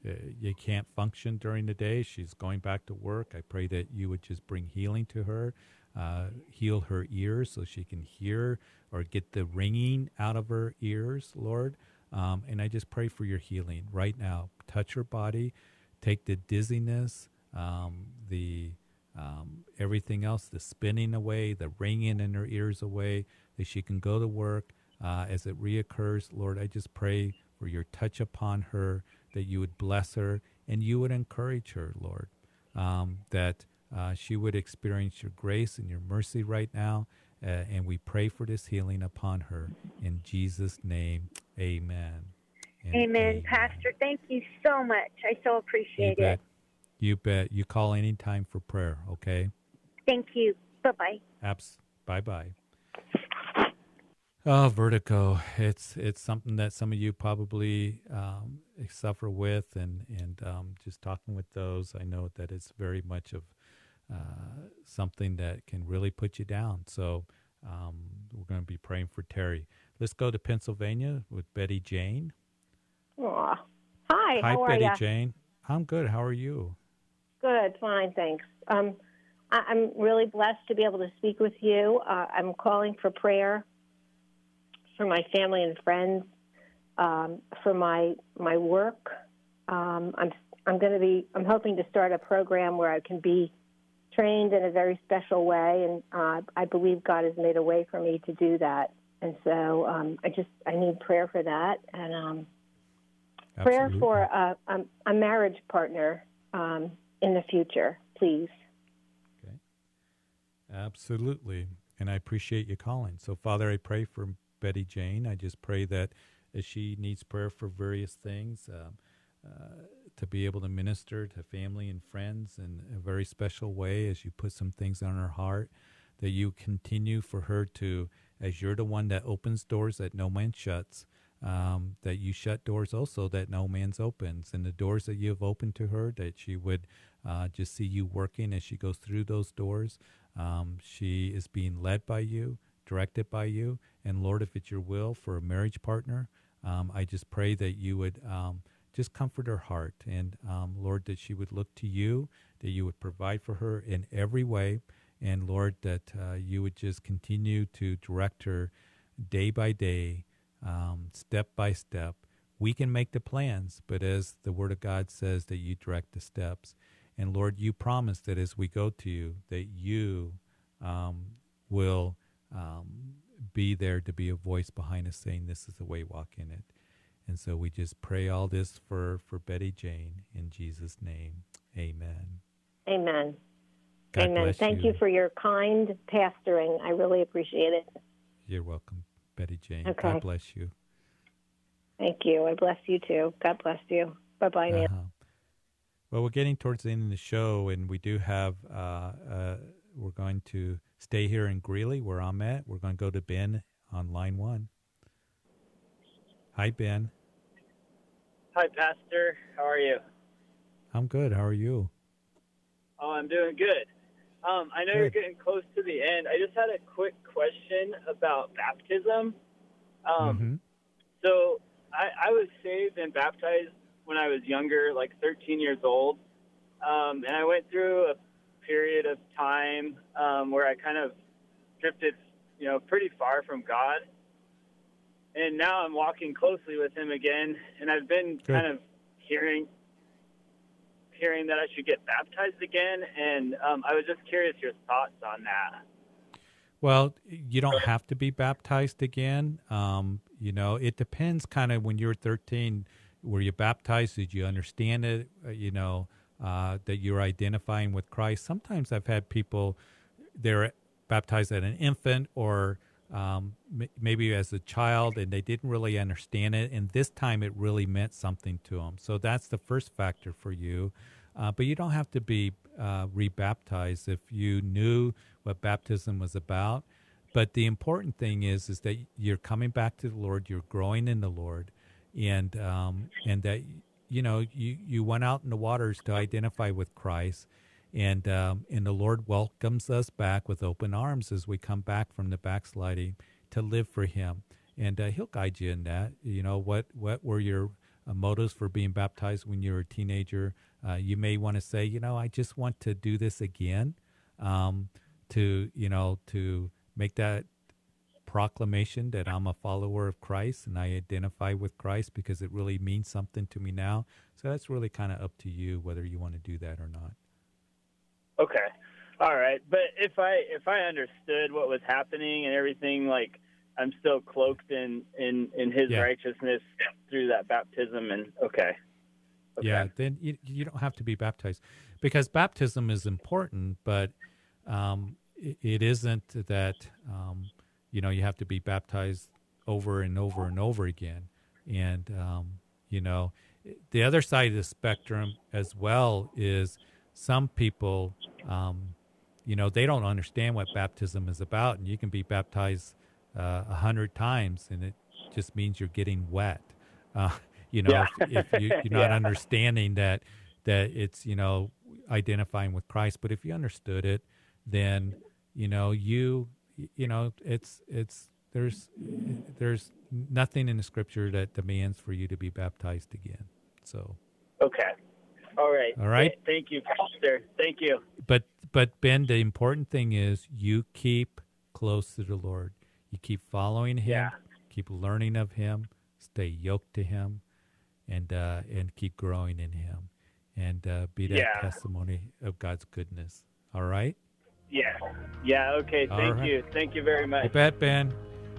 [0.06, 2.02] uh, you can't function during the day.
[2.02, 3.34] She's going back to work.
[3.36, 5.54] I pray that you would just bring healing to her,
[5.98, 8.58] uh, heal her ears so she can hear
[8.92, 11.76] or get the ringing out of her ears, Lord.
[12.12, 14.50] Um, and I just pray for your healing right now.
[14.66, 15.52] Touch her body,
[16.00, 18.72] take the dizziness, um, the
[19.18, 23.26] um, everything else, the spinning away, the ringing in her ears away,
[23.56, 24.72] that she can go to work
[25.02, 26.28] uh, as it reoccurs.
[26.32, 30.82] Lord, I just pray for your touch upon her, that you would bless her and
[30.82, 32.28] you would encourage her, Lord,
[32.74, 37.06] um, that uh, she would experience your grace and your mercy right now.
[37.44, 39.70] Uh, and we pray for this healing upon her.
[40.02, 42.26] In Jesus' name, amen.
[42.84, 43.94] and Amen, Pastor.
[43.98, 45.10] Thank you so much.
[45.24, 46.40] I so appreciate it.
[47.00, 47.50] You bet.
[47.50, 49.50] You call anytime for prayer, okay?
[50.06, 50.54] Thank you.
[50.82, 51.20] Bye bye.
[51.42, 51.78] Abs.
[52.04, 52.54] Bye bye.
[54.46, 55.40] Oh, vertigo.
[55.58, 61.00] It's it's something that some of you probably um, suffer with, and and um, just
[61.02, 63.42] talking with those, I know that it's very much of
[64.12, 66.84] uh, something that can really put you down.
[66.86, 67.24] So
[67.66, 67.94] um,
[68.32, 69.66] we're going to be praying for Terry.
[69.98, 72.32] Let's go to Pennsylvania with Betty Jane.
[73.18, 73.54] Aw.
[74.10, 74.96] Hi, Hi, how Betty you?
[74.96, 75.34] Jane.
[75.68, 76.08] I'm good.
[76.08, 76.76] How are you?
[77.42, 78.44] Good, fine, thanks.
[78.68, 78.96] Um,
[79.50, 82.00] I- I'm really blessed to be able to speak with you.
[82.06, 83.64] Uh, I'm calling for prayer
[84.96, 86.24] for my family and friends,
[86.98, 89.10] um, for my my work.
[89.68, 90.32] Um, I'm
[90.66, 93.50] I'm going to be I'm hoping to start a program where I can be
[94.12, 97.86] trained in a very special way, and uh, I believe God has made a way
[97.90, 98.92] for me to do that.
[99.22, 102.46] And so um, I just I need prayer for that, and um,
[103.56, 106.92] prayer for a, a, a marriage partner um,
[107.22, 108.48] in the future, please.
[109.44, 109.56] Okay.
[110.72, 111.68] Absolutely.
[111.98, 113.18] And I appreciate you calling.
[113.18, 114.28] So, Father, I pray for
[114.60, 115.26] Betty Jane.
[115.26, 116.10] I just pray that
[116.54, 118.98] as she needs prayer for various things, um,
[119.46, 124.06] uh, to be able to minister to family and friends in a very special way
[124.08, 125.70] as you put some things on her heart,
[126.20, 128.10] that you continue for her to,
[128.40, 131.06] as you're the one that opens doors that no man shuts,
[131.42, 134.50] um, that you shut doors also that no man's opens.
[134.52, 136.86] And the doors that you have opened to her, that she would
[137.26, 139.98] uh, just see you working as she goes through those doors.
[140.38, 143.78] Um, she is being led by you, directed by you.
[144.04, 146.28] And Lord, if it's your will for a marriage partner,
[146.64, 148.62] um, I just pray that you would um,
[148.94, 149.94] just comfort her heart.
[150.06, 152.28] And um, Lord, that she would look to you,
[152.60, 154.80] that you would provide for her in every way.
[155.20, 158.70] And Lord, that uh, you would just continue to direct her
[159.28, 160.24] day by day,
[160.64, 162.16] um, step by step.
[162.58, 166.12] We can make the plans, but as the Word of God says, that you direct
[166.12, 166.74] the steps.
[167.20, 170.32] And Lord, you promise that as we go to you, that you
[170.82, 171.26] um,
[171.68, 172.16] will
[172.50, 172.86] um,
[173.52, 176.50] be there to be a voice behind us saying, This is the way, walk in
[176.50, 176.62] it.
[177.28, 181.44] And so we just pray all this for, for Betty Jane in Jesus' name.
[181.76, 182.40] Amen.
[182.88, 183.36] Amen.
[184.12, 184.54] God Amen.
[184.54, 184.92] Thank you.
[184.92, 186.80] you for your kind pastoring.
[186.82, 187.86] I really appreciate it.
[188.46, 189.04] You're welcome,
[189.36, 189.86] Betty Jane.
[189.86, 190.12] Okay.
[190.12, 190.70] God bless you.
[191.98, 192.46] Thank you.
[192.46, 193.34] I bless you too.
[193.42, 194.16] God bless you.
[194.38, 195.10] Bye bye now.
[196.10, 198.56] Well, we're getting towards the end of the show, and we do have.
[198.68, 199.56] Uh, uh,
[199.96, 202.66] we're going to stay here in Greeley, where I'm at.
[202.66, 204.68] We're going to go to Ben on line one.
[206.52, 207.10] Hi, Ben.
[208.56, 209.36] Hi, Pastor.
[209.56, 209.98] How are you?
[210.94, 211.32] I'm good.
[211.32, 211.88] How are you?
[212.98, 213.86] Oh, I'm doing good.
[214.42, 216.26] Um, I know you're getting close to the end.
[216.26, 219.34] I just had a quick question about baptism.
[220.04, 220.58] Um, Mhm.
[221.22, 221.60] So
[221.92, 223.74] I, I was saved and baptized
[224.10, 226.18] when I was younger, like 13 years old.
[226.84, 228.14] Um, and I went through a
[228.66, 231.12] period of time um, where I kind of
[231.80, 232.14] drifted,
[232.58, 233.98] you know, pretty far from God.
[235.36, 237.54] And now I'm walking closely with Him again.
[237.80, 238.52] And I've been Good.
[238.52, 238.78] kind of
[239.18, 239.68] hearing
[241.12, 245.12] hearing that I should get baptized again, and um, I was just curious your thoughts
[245.22, 245.82] on that.
[246.80, 249.60] Well, you don't have to be baptized again.
[249.68, 252.86] Um, you know, it depends kind of when you're 13,
[253.22, 254.16] were you baptized?
[254.16, 255.28] Did you understand it?
[255.44, 256.08] Uh, you know,
[256.42, 258.44] uh, that you're identifying with Christ.
[258.44, 259.76] Sometimes I've had people,
[260.34, 260.72] they're
[261.08, 262.78] baptized as an infant or
[263.12, 266.70] um, m- maybe as a child and they didn't really understand it.
[266.72, 268.96] And this time it really meant something to them.
[268.98, 270.92] So that's the first factor for you.
[271.36, 275.12] Uh, but you don't have to be uh, rebaptized if you knew
[275.42, 276.84] what baptism was about.
[277.32, 281.06] But the important thing is, is that you're coming back to the Lord, you're growing
[281.06, 281.70] in the Lord,
[282.18, 283.62] and um, and that
[284.08, 287.46] you know you you went out in the waters to identify with Christ,
[287.94, 292.12] and um, and the Lord welcomes us back with open arms as we come back
[292.14, 293.16] from the backsliding
[293.50, 294.42] to live for Him,
[294.76, 296.12] and uh, He'll guide you in that.
[296.22, 297.70] You know what what were your
[298.06, 300.54] uh, motives for being baptized when you were a teenager?
[300.86, 303.94] Uh, you may want to say, you know, I just want to do this again,
[304.38, 304.88] um,
[305.30, 307.44] to you know to make that
[308.30, 312.78] proclamation that I'm a follower of Christ and I identify with Christ because it really
[312.78, 314.06] means something to me now.
[314.36, 316.86] So that's really kind of up to you whether you want to do that or
[316.86, 317.12] not.
[318.38, 318.68] Okay.
[319.18, 319.60] All right.
[319.68, 323.40] But if I if I understood what was happening and everything like
[323.76, 326.00] I'm still cloaked in in in his Yeah.
[326.02, 326.62] righteousness
[327.10, 328.76] through that baptism and okay.
[329.58, 329.66] Okay.
[329.66, 331.62] Yeah, then you, you don't have to be baptized
[332.00, 334.12] because baptism is important, but
[334.68, 336.76] um, it, it isn't that
[337.08, 337.50] um,
[337.90, 339.28] you know you have to be baptized
[339.66, 341.28] over and over and over again.
[341.70, 342.54] And um,
[342.88, 343.32] you know,
[343.90, 346.78] the other side of the spectrum as well is
[347.12, 348.16] some people,
[348.48, 348.94] um,
[349.44, 352.94] you know, they don't understand what baptism is about, and you can be baptized
[353.38, 354.94] uh, a hundred times, and it
[355.30, 356.62] just means you're getting wet.
[357.14, 357.30] Uh,
[357.70, 358.06] you know, Yeah.
[358.16, 359.16] if, if you, you're not Yeah.
[359.16, 360.22] understanding that
[360.64, 361.70] that it's you know
[362.10, 364.22] identifying with Christ, but if you understood it,
[364.66, 365.14] then
[365.54, 366.48] you know you
[366.96, 368.88] you know it's it's there's
[369.58, 373.44] there's nothing in the scripture that demands for you to be baptized again.
[373.84, 374.16] So,
[374.60, 374.90] Okay.
[375.58, 375.94] All right.
[376.00, 376.32] All right.
[376.32, 377.42] Th- Thank you, Pastor.
[377.56, 378.00] Thank you.
[378.26, 381.40] but but Ben, the important thing is you keep
[381.72, 382.72] close to the Lord.
[383.10, 384.10] You keep following Him.
[384.10, 384.30] Yeah.
[384.68, 385.88] Keep learning of Him.
[386.18, 387.40] Stay yoked to Him,
[388.08, 390.08] and uh, and keep growing in Him,
[390.56, 391.60] and uh, be that Yeah.
[391.60, 393.42] testimony of God's goodness.
[393.74, 394.16] All right.
[394.70, 394.96] Yeah.
[395.44, 395.72] Yeah.
[395.72, 396.06] Okay.
[396.06, 396.48] Thank right.
[396.48, 396.64] you.
[396.72, 397.44] Thank you very much.
[397.44, 398.12] You bet, Ben.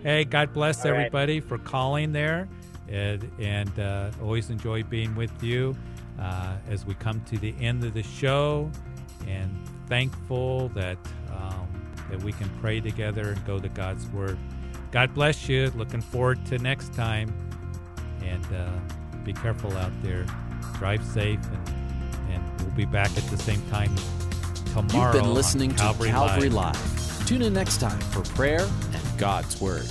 [0.04, 1.00] Hey, God bless All right.
[1.00, 2.50] everybody for calling there,
[2.90, 5.76] and and uh, always enjoy being with you
[6.20, 8.70] uh, as we come to the end of the show,
[9.28, 9.50] and
[9.88, 10.98] thankful that
[11.36, 11.68] um,
[12.10, 14.38] that we can pray together and go to God's Word.
[14.92, 15.72] God bless you.
[15.76, 17.32] Looking forward to next time,
[18.24, 18.72] and uh,
[19.24, 20.26] be careful out there.
[20.80, 21.70] Drive safe, and
[22.32, 23.96] and we'll be back at the same time
[24.74, 25.14] tomorrow.
[25.14, 26.76] You've been listening to Calvary, Calvary Live.
[26.76, 27.28] Live.
[27.28, 29.90] Tune in next time for prayer and God's Word.